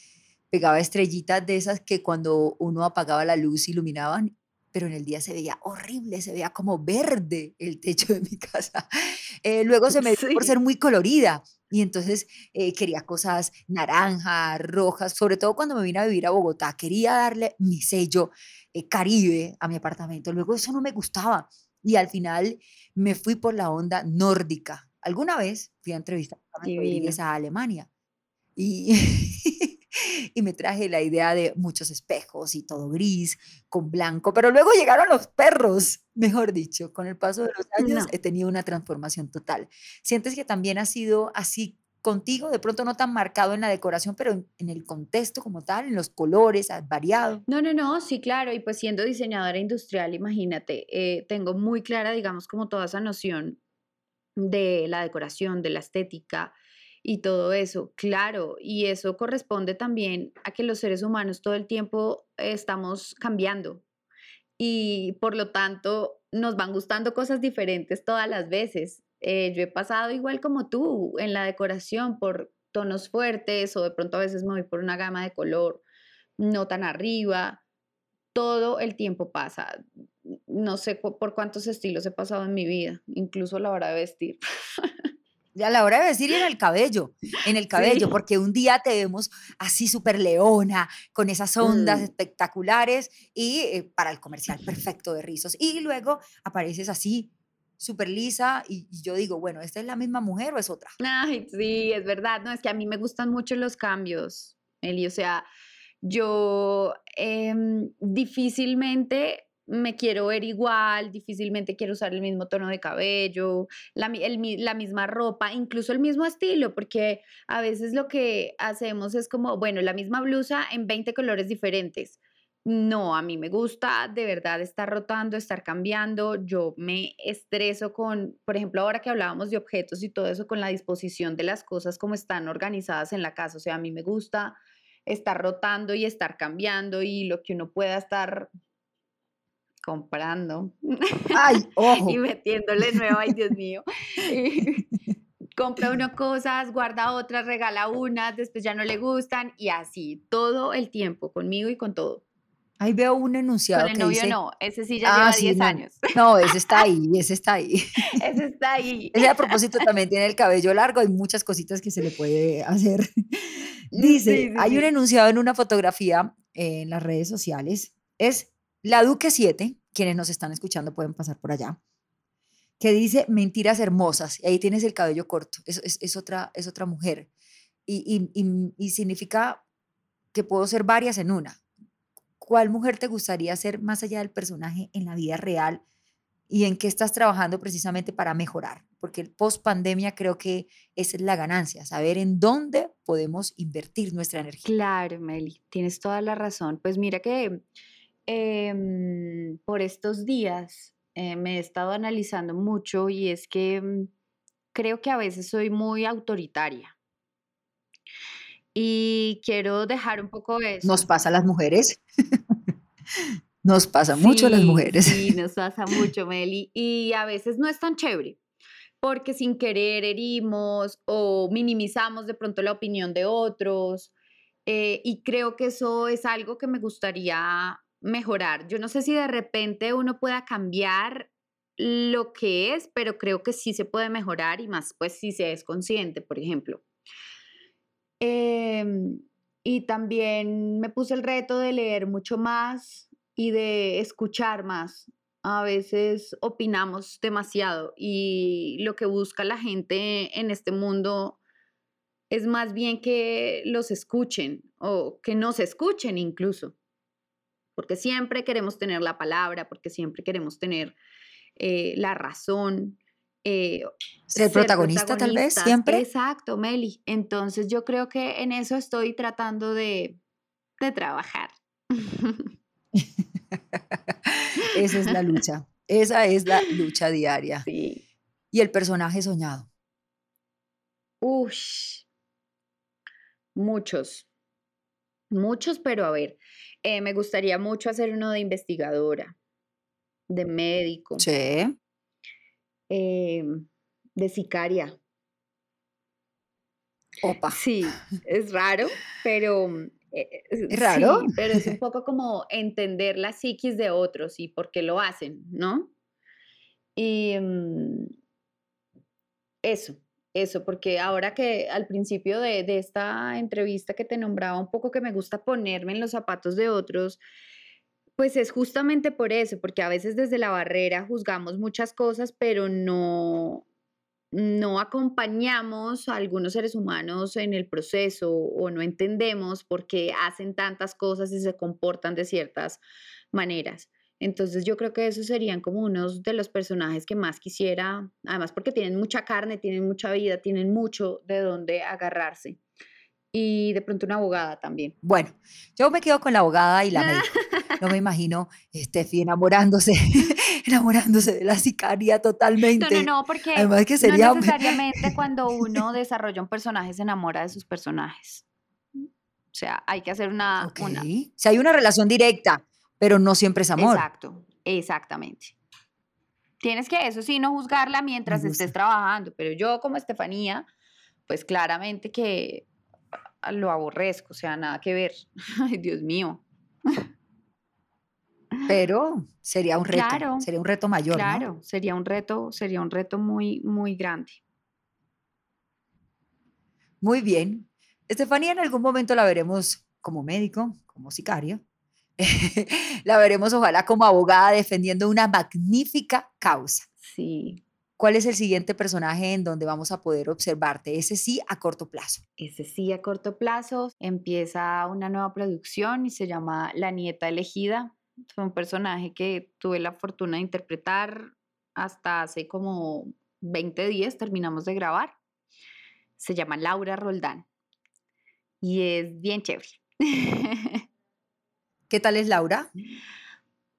pegaba 0.50 0.80
estrellitas 0.80 1.46
de 1.46 1.58
esas 1.58 1.82
que 1.82 2.02
cuando 2.04 2.56
uno 2.60 2.84
apagaba 2.84 3.26
la 3.26 3.36
luz 3.36 3.70
iluminaban, 3.70 4.38
pero 4.72 4.88
en 4.88 4.94
el 4.94 5.06
día 5.06 5.22
se 5.22 5.34
veía 5.34 5.58
horrible, 5.64 6.22
se 6.22 6.32
veía 6.32 6.52
como 6.52 6.78
verde 6.84 7.56
el 7.60 7.80
techo 7.80 8.14
de 8.14 8.22
mi 8.22 8.38
casa. 8.38 8.88
Eh, 9.44 9.64
luego 9.64 9.90
se 9.90 10.02
me 10.02 10.10
dio 10.12 10.30
por 10.34 10.44
Sí. 10.44 10.48
ser 10.48 10.60
muy 10.60 10.76
colorida 10.76 11.44
y 11.72 11.82
entonces 11.82 12.28
eh, 12.54 12.74
quería 12.74 13.02
cosas 13.02 13.52
naranjas, 13.68 14.60
rojas, 14.62 15.14
sobre 15.16 15.38
todo 15.38 15.56
cuando 15.56 15.76
me 15.76 15.84
vine 15.84 16.00
a 16.00 16.06
vivir 16.08 16.28
a 16.28 16.32
Bogotá, 16.32 16.76
quería 16.76 17.14
darle 17.14 17.56
mi 17.60 17.82
sello 17.82 18.32
eh, 18.74 18.88
caribe 18.90 19.56
a 19.62 19.68
mi 19.70 19.76
apartamento. 19.78 20.34
Luego 20.34 20.56
eso 20.56 20.72
no 20.74 20.82
me 20.82 20.92
gustaba 20.92 21.48
y 21.84 21.96
al 21.96 22.10
final 22.10 22.60
me 22.96 23.16
fui 23.16 23.36
por 23.36 23.54
la 23.54 23.70
onda 23.72 24.04
nórdica. 24.04 24.90
Alguna 25.02 25.38
vez 25.38 25.72
fui 25.82 25.94
a 25.94 25.98
entrevistar 25.98 26.40
a 26.54 27.24
a 27.24 27.34
Alemania 27.36 27.90
y, 28.56 28.92
y 30.34 30.42
me 30.42 30.54
traje 30.54 30.90
la 30.90 31.02
idea 31.02 31.34
de 31.36 31.54
muchos 31.56 31.92
espejos 31.92 32.56
y 32.56 32.64
todo 32.64 32.90
gris, 32.90 33.38
con 33.70 33.92
blanco, 33.92 34.34
pero 34.34 34.52
luego 34.52 34.72
llegaron 34.78 35.08
los 35.10 35.28
perros, 35.28 36.02
mejor 36.16 36.54
dicho, 36.54 36.94
con 36.94 37.08
el 37.08 37.18
paso 37.18 37.44
de 37.44 37.52
los 37.58 37.68
años 37.78 38.04
No. 38.06 38.10
he 38.12 38.20
tenido 38.20 38.48
una 38.48 38.64
transformación 38.64 39.30
total. 39.32 39.68
¿Sientes 40.04 40.36
que 40.36 40.46
también 40.46 40.78
ha 40.78 40.86
sido 40.86 41.32
así 41.36 41.78
contigo? 42.02 42.50
De 42.50 42.60
pronto 42.60 42.86
no 42.86 42.96
tan 42.96 43.14
marcado 43.14 43.54
en 43.54 43.62
la 43.62 43.68
decoración, 43.70 44.16
pero 44.16 44.32
en, 44.32 44.48
en 44.58 44.70
el 44.70 44.86
contexto 44.86 45.42
como 45.42 45.64
tal, 45.64 45.88
en 45.88 45.96
los 45.96 46.10
colores, 46.10 46.72
has 46.72 46.88
variado. 46.88 47.44
No, 47.48 47.62
no, 47.62 47.74
no, 47.74 48.00
sí, 48.02 48.22
claro. 48.22 48.54
Y 48.54 48.60
pues 48.60 48.78
siendo 48.80 49.04
diseñadora 49.04 49.58
industrial, 49.58 50.14
imagínate, 50.14 50.86
eh, 50.90 51.26
tengo 51.28 51.54
muy 51.54 51.82
clara, 51.84 52.12
digamos, 52.12 52.48
como 52.48 52.70
toda 52.70 52.86
esa 52.86 53.00
noción 53.02 53.60
de 54.36 54.86
la 54.88 55.02
decoración, 55.04 55.62
de 55.62 55.70
la 55.72 55.80
estética 55.80 56.54
y 57.04 57.20
todo 57.20 57.54
eso, 57.54 57.94
claro. 57.96 58.58
Y 58.60 58.88
eso 58.88 59.18
corresponde 59.18 59.76
también 59.76 60.34
a 60.44 60.52
que 60.52 60.64
los 60.64 60.80
seres 60.80 61.04
humanos 61.04 61.42
todo 61.42 61.54
el 61.54 61.68
tiempo 61.68 62.28
estamos 62.38 63.16
cambiando 63.16 63.84
y 64.58 65.14
por 65.22 65.36
lo 65.36 65.52
tanto 65.52 66.22
nos 66.32 66.56
van 66.56 66.74
gustando 66.74 67.14
cosas 67.14 67.42
diferentes 67.42 68.04
todas 68.04 68.28
las 68.28 68.50
veces. 68.50 69.02
Eh, 69.22 69.54
yo 69.56 69.64
he 69.64 69.68
pasado 69.68 70.12
igual 70.12 70.42
como 70.42 70.70
tú 70.70 71.16
en 71.18 71.34
la 71.34 71.44
decoración 71.44 72.20
por 72.20 72.52
tonos 72.72 73.10
fuertes 73.10 73.76
o 73.76 73.84
de 73.84 73.92
pronto 73.92 74.18
a 74.18 74.22
veces 74.22 74.44
me 74.44 74.54
voy 74.54 74.64
por 74.64 74.82
una 74.82 74.98
gama 74.98 75.24
de 75.24 75.34
color 75.34 75.82
no 76.38 76.68
tan 76.68 76.84
arriba. 76.84 77.64
Todo 78.34 78.80
el 78.80 78.96
tiempo 78.96 79.32
pasa. 79.32 79.84
No 80.46 80.78
sé 80.78 80.96
por 80.96 81.34
cuántos 81.34 81.66
estilos 81.66 82.06
he 82.06 82.12
pasado 82.12 82.46
en 82.46 82.54
mi 82.54 82.66
vida, 82.66 83.02
incluso 83.08 83.60
la 83.60 83.72
hora 83.72 83.90
de 83.90 83.96
vestir. 83.96 84.40
A 85.64 85.70
la 85.70 85.84
hora 85.84 86.00
de 86.02 86.08
decir 86.08 86.32
en 86.34 86.44
el 86.44 86.58
cabello, 86.58 87.14
en 87.46 87.58
el 87.58 87.68
cabello, 87.68 88.08
Sí. 88.08 88.12
porque 88.12 88.38
un 88.38 88.54
día 88.54 88.82
te 88.84 88.92
vemos 88.92 89.30
así 89.58 89.88
súper 89.88 90.20
leona, 90.20 90.90
con 91.14 91.30
esas 91.30 91.56
ondas 91.58 92.00
Mm. 92.00 92.04
espectaculares 92.04 93.10
y 93.34 93.60
eh, 93.62 93.92
para 93.96 94.12
el 94.12 94.20
comercial 94.20 94.60
perfecto 94.66 95.14
de 95.14 95.22
rizos. 95.22 95.56
Y 95.60 95.80
luego 95.82 96.20
apareces 96.44 96.90
así 96.90 97.32
súper 97.78 98.10
lisa 98.10 98.64
y, 98.68 98.88
yo 98.92 99.16
digo, 99.16 99.40
bueno, 99.40 99.62
¿esta 99.62 99.80
es 99.80 99.86
la 99.86 99.96
misma 99.96 100.20
mujer 100.22 100.54
o 100.54 100.58
es 100.60 100.70
otra? 100.70 100.90
Ay, 101.00 101.48
sí, 101.50 101.92
es 101.94 102.04
verdad. 102.04 102.42
No, 102.44 102.52
es 102.52 102.62
que 102.62 102.70
a 102.70 102.74
mí 102.74 102.86
me 102.86 102.98
gustan 102.98 103.30
mucho 103.32 103.56
los 103.56 103.78
cambios, 103.78 104.58
Eli. 104.82 105.08
O 105.08 105.12
sea, 105.12 105.46
yo 106.02 106.94
em, 107.16 107.90
difícilmente 108.00 109.49
me 109.70 109.96
quiero 109.96 110.28
ver 110.28 110.44
igual, 110.44 111.12
difícilmente 111.12 111.76
quiero 111.76 111.94
usar 111.94 112.14
el 112.14 112.22
mismo 112.22 112.48
tono 112.48 112.68
de 112.68 112.80
cabello, 112.80 113.68
la, 113.94 114.10
misma 114.10 115.08
ropa, 115.08 115.54
incluso 115.54 115.94
el 115.94 116.00
mismo 116.00 116.26
estilo, 116.26 116.74
porque 116.74 117.22
a 117.48 117.62
veces 117.62 117.94
lo 117.94 118.08
que 118.08 118.56
hacemos 118.58 119.16
es 119.16 119.30
como, 119.30 119.58
bueno, 119.58 119.82
la 119.82 119.94
misma 119.94 120.22
blusa 120.22 120.66
en 120.72 120.88
20 120.88 121.14
colores 121.14 121.48
diferentes. 121.48 122.20
No, 122.66 123.16
a 123.16 123.22
mí 123.22 123.38
me 123.38 123.50
gusta 123.50 124.12
de 124.14 124.26
verdad 124.26 124.60
estar 124.62 124.90
rotando, 124.90 125.38
estar 125.38 125.64
cambiando. 125.64 126.36
Yo 126.44 126.74
me 126.78 127.16
estreso 127.18 127.94
con, 127.94 128.38
por 128.46 128.58
ejemplo, 128.58 128.82
ahora 128.82 129.00
que 129.00 129.10
hablábamos 129.10 129.50
de 129.50 129.58
objetos 129.58 130.04
y 130.04 130.10
todo 130.10 130.28
eso, 130.28 130.46
con 130.46 130.60
la 130.60 130.68
disposición 130.68 131.36
de 131.38 131.44
las 131.44 131.64
cosas 131.64 131.98
como 131.98 132.16
están 132.16 132.48
organizadas 132.48 133.14
en 133.14 133.22
la 133.22 133.34
casa. 133.34 133.58
O 133.58 133.60
sea, 133.62 133.76
a 133.76 133.80
mí 133.80 133.92
me 133.92 134.02
gusta 134.02 134.58
estar 135.06 135.42
rotando 135.42 135.94
y 135.96 136.06
estar 136.06 136.38
cambiando 136.38 137.02
y 137.02 137.26
lo 137.26 137.42
que 137.44 137.54
uno 137.54 137.72
pueda 137.72 137.98
estar 137.98 138.50
comprando. 139.90 140.72
Ay, 141.36 141.68
ojo. 141.76 142.10
y 142.12 142.20
metiéndole 142.20 142.92
nuevo, 142.92 143.18
ay 143.18 143.34
Dios 143.34 143.50
mío. 143.52 143.84
compra 145.58 145.92
uno 145.92 146.16
cosas, 146.16 146.72
guarda 146.72 147.14
otras, 147.14 147.48
regala 147.48 147.88
unas, 147.88 148.38
después 148.38 148.64
ya 148.64 148.76
no 148.76 148.84
le 148.84 148.98
gustan 148.98 149.54
y 149.58 149.70
así 149.70 150.24
todo 150.30 150.74
el 150.74 150.92
tiempo 150.92 151.34
conmigo 151.34 151.70
y 151.70 151.76
con 151.76 151.96
todo. 151.96 152.24
Ahí 152.78 152.94
veo 152.94 153.16
un 153.16 153.36
enunciado 153.36 153.82
Con 153.82 153.92
el 153.92 153.98
que 153.98 154.04
novio 154.04 154.16
dice, 154.16 154.28
no, 154.30 154.52
ese 154.60 154.86
sí 154.86 155.00
ya 155.00 155.16
lleva 155.16 155.36
10 155.36 155.58
no, 155.58 155.66
años. 155.66 155.94
No, 156.16 156.38
ese 156.38 156.60
está 156.60 156.82
ahí, 156.82 157.10
ese 157.16 157.34
está 157.34 157.54
ahí. 157.54 157.74
ese 158.24 158.46
está 158.46 158.74
ahí. 158.74 159.12
Ese 159.14 159.28
a 159.28 159.36
propósito 159.36 159.80
también 159.84 160.08
tiene 160.08 160.28
el 160.28 160.36
cabello 160.36 160.72
largo, 160.76 161.00
hay 161.00 161.10
muchas 161.10 161.44
cositas 161.44 161.82
que 161.82 161.90
se 161.90 162.04
le 162.04 162.12
puede 162.12 162.64
hacer. 162.64 163.10
Dice, 163.92 164.54
hay 164.56 164.78
un 164.78 164.84
enunciado 164.84 165.30
en 165.30 165.40
una 165.40 165.56
fotografía 165.56 166.36
en 166.54 166.92
las 166.92 167.02
redes 167.02 167.28
sociales, 167.28 167.96
es 168.20 168.54
la 168.82 169.04
Duque 169.04 169.32
7, 169.32 169.79
quienes 169.94 170.16
nos 170.16 170.30
están 170.30 170.52
escuchando 170.52 170.94
pueden 170.94 171.14
pasar 171.14 171.40
por 171.40 171.52
allá, 171.52 171.82
que 172.80 172.94
dice 172.94 173.26
mentiras 173.28 173.80
hermosas, 173.80 174.40
y 174.40 174.48
ahí 174.48 174.60
tienes 174.60 174.84
el 174.84 174.94
cabello 174.94 175.28
corto, 175.28 175.60
es, 175.66 175.82
es, 175.84 176.18
otra, 176.18 176.52
es 176.54 176.68
otra 176.68 176.86
mujer, 176.86 177.30
y, 177.86 178.30
y, 178.34 178.74
y 178.78 178.90
significa 178.92 179.66
que 180.32 180.44
puedo 180.44 180.68
ser 180.68 180.84
varias 180.84 181.18
en 181.18 181.32
una 181.32 181.64
¿Cuál 182.50 182.72
mujer 182.72 182.98
te 182.98 183.06
gustaría 183.06 183.56
ser 183.56 183.80
más 183.80 184.02
allá 184.02 184.18
del 184.18 184.32
personaje 184.32 184.90
en 184.94 185.06
la 185.06 185.14
vida 185.14 185.38
real? 185.38 185.84
¿Y 186.48 186.64
en 186.64 186.78
qué 186.78 186.88
estás 186.88 187.12
trabajando 187.12 187.60
precisamente 187.60 188.12
para 188.12 188.34
mejorar? 188.34 188.88
Porque 189.00 189.22
el 189.22 189.30
post 189.30 189.62
pandemia 189.62 190.16
creo 190.16 190.40
que 190.40 190.68
esa 190.96 191.18
es 191.18 191.22
la 191.22 191.36
ganancia, 191.36 191.86
saber 191.86 192.18
en 192.18 192.40
dónde 192.40 192.92
podemos 193.06 193.54
invertir 193.58 194.16
nuestra 194.16 194.40
energía. 194.40 194.66
Claro, 194.66 195.20
Meli, 195.20 195.62
tienes 195.70 196.00
toda 196.00 196.22
la 196.22 196.34
razón. 196.34 196.80
Pues 196.82 196.98
mira 196.98 197.20
que 197.20 197.62
em, 198.30 199.58
por 199.66 199.82
estos 199.82 200.24
días 200.24 200.94
eh, 201.16 201.36
me 201.36 201.58
he 201.58 201.60
estado 201.60 201.92
analizando 201.92 202.54
mucho 202.54 203.10
y 203.10 203.30
es 203.30 203.48
que 203.48 203.82
mm, 203.82 204.08
creo 204.72 205.02
que 205.02 205.10
a 205.10 205.18
veces 205.18 205.50
soy 205.50 205.70
muy 205.70 206.06
autoritaria. 206.06 206.96
Y 208.74 209.42
quiero 209.44 209.88
dejar 209.88 210.22
un 210.22 210.30
poco 210.30 210.62
eso. 210.62 210.88
Nos 210.88 211.06
pasa 211.06 211.30
a 211.30 211.32
las 211.32 211.44
mujeres. 211.44 212.02
nos 213.64 213.88
pasa 213.88 214.16
mucho 214.16 214.46
a 214.46 214.52
las 214.52 214.64
mujeres. 214.64 215.06
Sí, 215.06 215.32
nos 215.32 215.54
pasa 215.56 215.86
mucho, 215.88 216.28
Meli. 216.28 216.70
Y 216.74 217.14
a 217.14 217.26
veces 217.26 217.58
no 217.58 217.68
es 217.68 217.80
tan 217.80 217.96
chévere, 217.96 218.38
porque 219.00 219.34
sin 219.34 219.58
querer 219.58 220.06
herimos 220.06 221.00
o 221.06 221.50
minimizamos 221.52 222.28
de 222.28 222.36
pronto 222.36 222.62
la 222.62 222.74
opinión 222.74 223.14
de 223.14 223.26
otros. 223.26 224.14
Eh, 224.68 225.02
y 225.04 225.24
creo 225.24 225.56
que 225.56 225.66
eso 225.66 226.08
es 226.08 226.26
algo 226.26 226.60
que 226.60 226.68
me 226.68 226.78
gustaría 226.78 227.80
mejorar. 228.02 228.68
Yo 228.68 228.80
no 228.80 228.88
sé 228.88 229.02
si 229.02 229.14
de 229.14 229.28
repente 229.28 229.94
uno 229.94 230.20
pueda 230.20 230.46
cambiar 230.46 231.32
lo 231.78 232.34
que 232.34 232.74
es, 232.74 232.90
pero 232.94 233.18
creo 233.18 233.42
que 233.42 233.54
sí 233.54 233.74
se 233.74 233.86
puede 233.86 234.10
mejorar 234.10 234.62
y 234.62 234.68
más 234.68 234.94
pues 234.98 235.14
si 235.20 235.32
se 235.32 235.54
es 235.54 235.64
consciente, 235.64 236.22
por 236.22 236.38
ejemplo. 236.38 236.84
Em, 238.20 239.22
y 239.64 239.86
también 239.86 240.80
me 240.80 240.90
puse 240.90 241.14
el 241.14 241.24
reto 241.24 241.58
de 241.60 241.74
leer 241.74 242.06
mucho 242.08 242.38
más 242.38 243.10
y 243.36 243.52
de 243.52 244.00
escuchar 244.00 244.64
más. 244.64 245.12
A 245.42 245.64
veces 245.64 246.36
opinamos 246.42 247.20
demasiado 247.22 247.94
y 247.96 248.78
lo 248.82 248.96
que 248.96 249.06
busca 249.06 249.46
la 249.46 249.58
gente 249.58 250.38
en 250.38 250.52
este 250.52 250.74
mundo 250.74 251.40
es 252.30 252.46
más 252.46 252.74
bien 252.74 253.02
que 253.02 253.64
los 253.66 253.90
escuchen 253.92 254.64
o 254.80 255.20
que 255.22 255.36
nos 255.36 255.60
escuchen 255.62 256.18
incluso. 256.18 256.76
Porque 257.80 257.96
siempre 257.96 258.44
queremos 258.44 258.78
tener 258.78 259.02
la 259.02 259.18
palabra, 259.18 259.70
porque 259.70 259.90
siempre 259.90 260.22
queremos 260.22 260.60
tener 260.60 260.98
eh, 261.56 261.94
la 261.96 262.14
razón. 262.14 263.00
Eh, 263.46 263.84
ser, 264.26 264.52
protagonista, 264.52 265.16
tal 265.16 265.34
vez, 265.34 265.54
siempre. 265.54 265.98
Exacto, 266.00 266.58
Meli. 266.58 267.02
Entonces 267.06 267.70
yo 267.70 267.86
creo 267.86 268.10
que 268.10 268.44
en 268.44 268.52
eso 268.52 268.76
estoy 268.76 269.16
tratando 269.16 269.74
de, 269.74 270.20
de 270.82 270.92
trabajar. 270.92 271.52
Esa 274.76 275.00
es 275.00 275.06
la 275.06 275.24
lucha. 275.24 275.66
Esa 275.88 276.26
es 276.26 276.46
la 276.46 276.62
lucha 276.62 277.10
diaria. 277.10 277.64
Sí. 277.64 278.10
Y 278.52 278.60
el 278.60 278.72
personaje 278.72 279.22
soñado. 279.22 279.72
Ush. 281.22 282.04
Muchos. 283.56 284.30
Muchos, 285.30 285.80
pero 285.80 286.06
a 286.06 286.12
ver, 286.12 286.40
eh, 286.84 287.02
me 287.02 287.14
gustaría 287.14 287.58
mucho 287.58 287.90
hacer 287.90 288.12
uno 288.12 288.32
de 288.32 288.40
investigadora, 288.40 289.38
de 290.28 290.46
médico. 290.46 291.20
Sí. 291.20 291.80
Em, 292.90 293.68
de 294.16 294.30
sicaria. 294.30 295.00
Opa. 297.22 297.52
Sí, 297.52 297.86
es 298.26 298.52
raro, 298.52 298.88
pero... 299.24 299.68
Mm, 299.68 299.92
eh, 300.12 300.44
¿Es 300.50 300.80
raro? 300.80 301.22
pero 301.36 301.54
es 301.54 301.68
un 301.68 301.78
poco 301.78 302.04
como 302.04 302.46
entender 302.50 303.18
la 303.18 303.32
psiquis 303.32 303.78
de 303.78 303.92
otros 303.92 304.40
y 304.40 304.48
por 304.48 304.72
qué 304.72 304.82
lo 304.82 305.00
hacen, 305.00 305.44
¿no? 305.52 305.92
Y 306.96 307.38
mm, 307.40 308.08
eso, 309.62 309.98
eso, 310.42 310.64
porque 310.64 311.00
ahora 311.00 311.34
que 311.34 311.70
al 311.70 311.88
principio 311.88 312.40
de, 312.40 312.66
esta 312.78 313.38
entrevista 313.38 313.94
que 313.94 314.06
te 314.06 314.18
nombraba 314.18 314.60
un 314.60 314.70
poco 314.72 314.92
que 314.92 315.02
me 315.02 315.12
gusta 315.12 315.44
ponerme 315.44 315.94
en 315.94 316.00
los 316.00 316.12
zapatos 316.12 316.56
de 316.56 316.70
otros, 316.70 317.20
pues 318.16 318.36
es 318.36 318.52
justamente 318.52 319.12
por 319.12 319.32
eso, 319.32 319.60
porque 319.62 319.82
a 319.82 319.90
veces 319.90 320.16
desde 320.16 320.38
la 320.38 320.50
barrera 320.50 321.06
juzgamos 321.08 321.58
muchas 321.58 321.94
cosas, 321.94 322.34
pero 322.34 322.70
no, 322.70 323.66
no 324.32 324.80
acompañamos 324.80 326.10
a 326.10 326.16
algunos 326.16 326.54
seres 326.54 326.76
humanos 326.76 327.36
en 327.36 327.54
el 327.54 327.68
proceso 327.68 328.32
o 328.32 328.70
no 328.70 328.82
entendemos 328.82 329.64
por 329.64 329.88
qué 329.88 330.14
hacen 330.26 330.54
tantas 330.54 330.96
cosas 330.96 331.32
y 331.32 331.40
se 331.40 331.56
comportan 331.56 332.16
de 332.16 332.26
ciertas 332.26 332.80
maneras. 333.32 333.90
Entonces 334.20 334.66
yo 334.66 334.76
creo 334.76 334.92
que 334.92 335.08
esos 335.08 335.28
serían 335.28 335.62
como 335.62 335.80
unos 335.80 336.24
de 336.24 336.34
los 336.34 336.50
personajes 336.50 337.06
que 337.06 337.16
más 337.16 337.40
quisiera, 337.40 338.12
además 338.26 338.52
porque 338.52 338.74
tienen 338.74 339.00
mucha 339.00 339.24
carne, 339.24 339.58
tienen 339.58 339.88
mucha 339.88 340.12
vida, 340.12 340.38
tienen 340.38 340.74
mucho 340.74 341.22
de 341.26 341.40
dónde 341.40 341.84
agarrarse. 341.84 342.60
Y 343.32 343.74
de 343.74 343.82
pronto 343.82 344.06
una 344.08 344.16
abogada 344.16 344.60
también. 344.60 344.96
Bueno, 345.02 345.30
yo 345.78 345.92
me 345.92 346.02
quedo 346.02 346.20
con 346.20 346.34
la 346.34 346.40
abogada 346.40 346.84
y 346.84 346.92
la 346.92 347.04
médica. 347.06 347.78
No 347.80 347.88
me 347.88 347.98
imagino 347.98 348.50
Steffi 348.76 349.22
enamorándose, 349.22 349.94
enamorándose 350.66 351.34
de 351.34 351.46
la 351.46 351.56
sicaria 351.56 352.22
totalmente. 352.22 352.88
No, 352.90 353.04
no, 353.04 353.18
no, 353.18 353.24
porque 353.24 353.54
Además 353.56 353.86
que 353.86 353.98
sería... 353.98 354.30
no 354.30 354.36
necesariamente 354.42 355.14
cuando 355.16 355.48
uno 355.50 355.94
desarrolla 355.94 356.42
un 356.42 356.50
personaje 356.50 356.94
se 356.94 357.04
enamora 357.04 357.44
de 357.44 357.50
sus 357.50 357.64
personajes. 357.64 358.46
O 358.96 359.60
sea, 359.60 359.84
hay 359.88 360.02
que 360.02 360.12
hacer 360.12 360.30
una... 360.30 360.72
Si 361.36 361.50
hay 361.50 361.58
una 361.58 361.72
relación 361.72 362.08
directa, 362.08 362.66
pero 363.00 363.18
no 363.18 363.34
siempre 363.34 363.64
es 363.64 363.72
amor. 363.72 363.96
Exacto, 363.96 364.46
exactamente. 364.64 365.58
Tienes 366.60 366.90
que, 366.90 367.08
eso 367.08 367.22
sí, 367.22 367.40
no 367.40 367.52
juzgarla 367.52 368.02
mientras 368.02 368.44
estés 368.44 368.74
trabajando, 368.74 369.34
pero 369.36 369.54
yo 369.54 369.80
como 369.80 369.96
Estefanía, 369.96 370.66
pues 371.26 371.46
claramente 371.46 372.12
que 372.12 372.68
lo 373.52 373.72
aborrezco, 373.72 374.28
o 374.32 374.34
sea, 374.34 374.58
nada 374.58 374.80
que 374.82 374.94
ver. 374.94 375.14
Ay, 375.64 375.78
Dios 375.78 376.02
mío. 376.02 376.44
Pero 378.68 379.26
sería 379.42 379.78
un 379.78 379.86
reto, 379.86 380.40
sería 380.42 380.60
un 380.60 380.66
reto 380.66 380.90
mayor. 380.90 381.16
Claro, 381.16 381.60
sería 381.64 381.96
un 381.96 382.04
reto, 382.04 382.52
sería 382.52 382.82
un 382.82 382.92
reto 382.92 383.18
muy, 383.18 383.62
muy 383.62 383.96
grande. 383.96 384.32
Muy 387.00 387.22
bien. 387.22 387.70
Estefanía 388.10 388.52
en 388.52 388.60
algún 388.60 388.82
momento 388.82 389.16
la 389.16 389.24
veremos 389.24 389.88
como 390.02 390.24
médico, 390.24 390.76
como 390.86 391.10
sicaria. 391.10 391.62
la 393.06 393.18
veremos 393.18 393.54
ojalá 393.54 393.86
como 393.86 394.06
abogada 394.06 394.52
defendiendo 394.52 395.10
una 395.10 395.28
magnífica 395.28 396.32
causa. 396.40 396.84
Sí, 396.98 397.64
¿Cuál 398.00 398.16
es 398.16 398.26
el 398.26 398.36
siguiente 398.36 398.76
personaje 398.76 399.34
en 399.34 399.44
donde 399.44 399.66
vamos 399.66 399.92
a 399.92 400.00
poder 400.00 400.30
observarte? 400.30 400.98
Ese 400.98 401.18
sí 401.18 401.42
a 401.50 401.60
corto 401.60 401.90
plazo. 401.90 402.22
Ese 402.38 402.64
sí 402.64 402.94
a 402.94 403.02
corto 403.02 403.38
plazo. 403.38 403.92
Empieza 404.00 404.88
una 404.88 405.10
nueva 405.10 405.34
producción 405.34 406.06
y 406.06 406.10
se 406.10 406.26
llama 406.26 406.72
La 406.76 406.92
Nieta 406.92 407.28
Elegida. 407.28 407.94
Fue 408.34 408.46
un 408.46 408.54
personaje 408.54 409.14
que 409.14 409.52
tuve 409.58 409.80
la 409.80 409.92
fortuna 409.92 410.38
de 410.38 410.44
interpretar 410.44 411.34
hasta 411.74 412.22
hace 412.22 412.48
como 412.48 413.14
20 413.42 413.90
días, 413.90 414.18
terminamos 414.18 414.64
de 414.64 414.76
grabar. 414.76 415.18
Se 416.16 416.34
llama 416.34 416.56
Laura 416.56 416.96
Roldán 416.96 417.48
y 418.62 418.82
es 418.82 419.20
bien 419.20 419.42
chévere. 419.42 419.68
¿Qué 421.90 422.00
tal 422.00 422.18
es 422.18 422.28
Laura? 422.28 422.72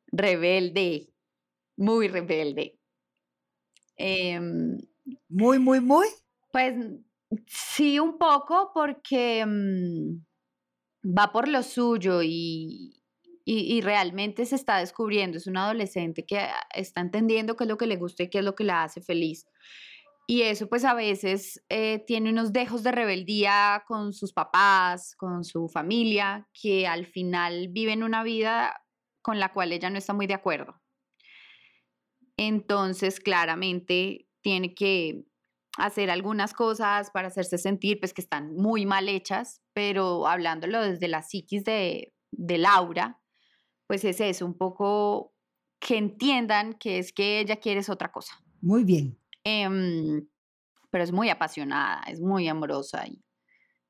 Rebelde, 0.09 1.09
muy 1.77 2.09
rebelde. 2.09 2.77
Em, 3.97 4.79
muy, 5.29 5.61
muy, 5.61 5.81
muy. 5.81 6.09
Pues 6.51 6.75
sí, 7.47 8.01
un 8.01 8.19
poco, 8.19 8.73
porque 8.75 9.47
mm, 9.47 10.25
va 11.17 11.31
por 11.31 11.47
lo 11.47 11.63
suyo 11.63 12.21
y, 12.23 13.01
y, 13.45 13.81
realmente 13.81 14.45
se 14.45 14.57
está 14.57 14.79
descubriendo. 14.79 15.39
Es 15.39 15.47
un 15.47 15.57
adolescente 15.57 16.27
que 16.27 16.39
ah, 16.39 16.67
está 16.75 17.01
entendiendo 17.01 17.57
qué 17.57 17.65
es 17.65 17.69
lo 17.69 17.77
que 17.77 17.87
le 17.87 17.97
gusta 17.97 18.25
y 18.25 18.31
qué 18.31 18.39
es 18.39 18.45
lo 18.45 18.57
que 18.57 18.65
la 18.65 18.83
hace 18.83 19.01
feliz. 19.01 19.47
Y 20.27 20.43
eso 20.43 20.69
pues 20.69 20.85
a 20.85 20.95
veces 20.95 21.65
eh, 21.69 22.05
tiene 22.07 22.31
unos 22.31 22.53
dejos 22.53 22.83
de 22.83 22.93
rebeldía 22.93 23.83
con 23.87 24.13
sus 24.13 24.33
papás, 24.33 25.17
con 25.17 25.45
su 25.45 25.69
familia, 25.69 26.49
que 26.53 26.87
al 26.87 27.07
final 27.07 27.69
viven 27.69 28.03
una 28.03 28.23
vida 28.23 28.81
con 29.23 29.39
la 29.39 29.53
cual 29.53 29.73
ella 29.73 29.91
no 29.91 29.99
está 29.99 30.13
muy 30.13 30.27
de 30.27 30.35
acuerdo. 30.35 30.81
Entonces, 32.37 33.21
claramente 33.21 34.27
tiene 34.41 34.75
que 34.75 35.25
hacer 35.77 36.11
algunas 36.11 36.55
cosas 36.55 37.11
para 37.11 37.29
hacerse 37.29 37.59
sentir 37.59 38.01
pues 38.01 38.15
que 38.15 38.23
están 38.23 38.55
muy 38.57 38.87
mal 38.87 39.09
hechas, 39.09 39.63
pero 39.75 40.27
hablándolo 40.27 40.81
desde 40.81 41.09
la 41.09 41.23
psiquis 41.23 41.65
de, 41.65 42.15
de 42.31 42.59
Laura, 42.59 43.21
pues 43.87 44.05
es 44.05 44.21
eso, 44.21 44.47
un 44.47 44.57
poco 44.57 45.35
que 45.79 45.99
entiendan 45.99 46.75
que 46.75 46.99
es 46.99 47.13
que 47.13 47.41
ella 47.41 47.57
quiere 47.57 47.83
otra 47.89 48.11
cosa. 48.11 48.43
Muy 48.63 48.85
bien. 48.85 49.20
Em, 49.45 50.27
pero 50.91 51.05
es 51.05 51.13
muy 51.13 51.29
apasionada, 51.29 52.03
es 52.09 52.21
muy 52.21 52.49
amorosa 52.49 53.07
y, 53.07 53.23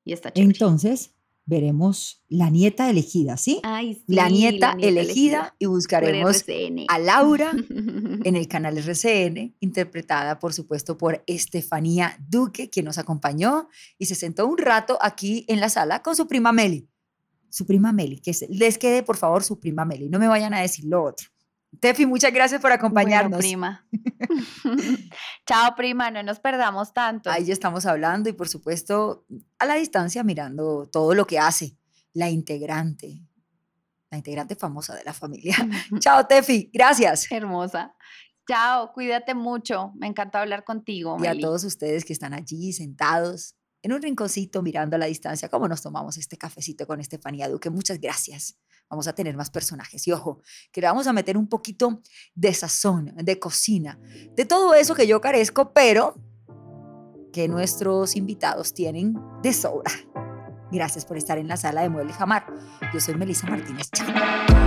y 0.03 0.13
está 0.13 0.31
chévere. 0.31 0.51
Entonces, 0.51 1.15
veremos 1.45 2.23
la 2.29 2.49
nieta 2.49 2.89
elegida, 2.89 3.35
¿sí? 3.37 3.59
la, 4.07 4.29
nieta 4.29 4.75
elegida, 4.79 5.55
y 5.59 5.65
buscaremos 5.65 6.45
a 6.87 6.99
Laura 6.99 7.51
en 8.23 8.35
el 8.35 8.47
canal 8.47 8.77
RCN, 8.77 9.55
interpretada 9.59 10.39
por 10.39 10.53
supuesto 10.53 10.97
por 10.97 11.23
Estefanía 11.27 12.15
Duque, 12.29 12.69
quien 12.69 12.85
nos 12.85 12.97
acompañó 12.97 13.67
y 13.97 14.05
se 14.05 14.15
sentó 14.15 14.47
un 14.47 14.57
rato 14.57 14.97
aquí 15.01 15.45
en 15.47 15.59
la 15.59 15.69
sala 15.69 16.01
con 16.01 16.15
su 16.15 16.27
prima 16.27 16.51
Meli 16.51 16.87
su 17.51 17.65
prima 17.65 17.91
Meli, 17.91 18.19
que 18.19 18.33
les 18.49 18.77
quede 18.77 19.03
por 19.03 19.17
favor 19.17 19.43
su 19.43 19.59
prima 19.59 19.85
Meli, 19.85 20.09
no 20.09 20.19
me 20.19 20.27
vayan 20.27 20.53
a 20.53 20.61
decir 20.61 20.85
lo 20.85 21.03
otro. 21.03 21.27
Tefi, 21.79 22.05
muchas 22.05 22.33
gracias 22.33 22.61
por 22.61 22.71
acompañarnos. 22.71 23.39
prima. 23.39 23.87
Chao, 25.47 25.75
prima, 25.75 26.11
no 26.11 26.21
nos 26.23 26.39
perdamos 26.39 26.93
tanto. 26.93 27.29
Ahí 27.29 27.45
ya 27.45 27.53
estamos 27.53 27.85
hablando 27.85 28.29
y 28.29 28.33
por 28.33 28.49
supuesto 28.49 29.25
a 29.57 29.65
la 29.65 29.75
distancia 29.75 30.23
mirando 30.23 30.89
todo 30.91 31.13
lo 31.13 31.25
que 31.25 31.39
hace 31.39 31.77
la 32.13 32.29
integrante, 32.29 33.21
la 34.09 34.17
integrante 34.17 34.55
famosa 34.55 34.95
de 34.95 35.03
la 35.03 35.13
familia. 35.13 35.55
Chao, 35.99 36.27
Tefi, 36.27 36.69
gracias. 36.73 37.31
Hermosa. 37.31 37.95
Chao, 38.47 38.91
cuídate 38.93 39.33
mucho. 39.33 39.93
Me 39.95 40.07
encanta 40.07 40.41
hablar 40.41 40.63
contigo. 40.63 41.17
Y 41.21 41.27
a 41.27 41.39
todos 41.39 41.63
ustedes 41.63 42.03
que 42.03 42.13
están 42.13 42.33
allí 42.33 42.73
sentados 42.73 43.55
en 43.83 43.93
un 43.93 44.01
rinconcito 44.01 44.61
mirando 44.61 44.95
a 44.95 44.99
la 44.99 45.05
distancia 45.05 45.49
cómo 45.49 45.67
nos 45.67 45.81
tomamos 45.81 46.17
este 46.17 46.37
cafecito 46.37 46.85
con 46.85 46.99
Estefanía 46.99 47.49
Duque. 47.49 47.69
Muchas 47.69 47.99
gracias. 47.99 48.57
Vamos 48.89 49.07
a 49.07 49.13
tener 49.13 49.35
más 49.35 49.49
personajes. 49.49 50.07
Y 50.07 50.11
ojo, 50.11 50.41
que 50.71 50.81
le 50.81 50.87
vamos 50.87 51.07
a 51.07 51.13
meter 51.13 51.37
un 51.37 51.47
poquito 51.47 52.01
de 52.35 52.53
sazón, 52.53 53.13
de 53.15 53.39
cocina, 53.39 53.99
de 54.35 54.45
todo 54.45 54.73
eso 54.73 54.95
que 54.95 55.07
yo 55.07 55.21
carezco, 55.21 55.73
pero 55.73 56.15
que 57.31 57.47
nuestros 57.47 58.15
invitados 58.15 58.73
tienen 58.73 59.15
de 59.41 59.53
sobra. 59.53 59.91
Gracias 60.71 61.05
por 61.05 61.17
estar 61.17 61.37
en 61.37 61.47
la 61.47 61.57
sala 61.57 61.81
de 61.81 61.89
Mueble 61.89 62.13
Jamar. 62.13 62.45
Yo 62.93 62.99
soy 62.99 63.15
Melissa 63.15 63.47
Martínez. 63.47 63.89
Chao. 63.91 64.60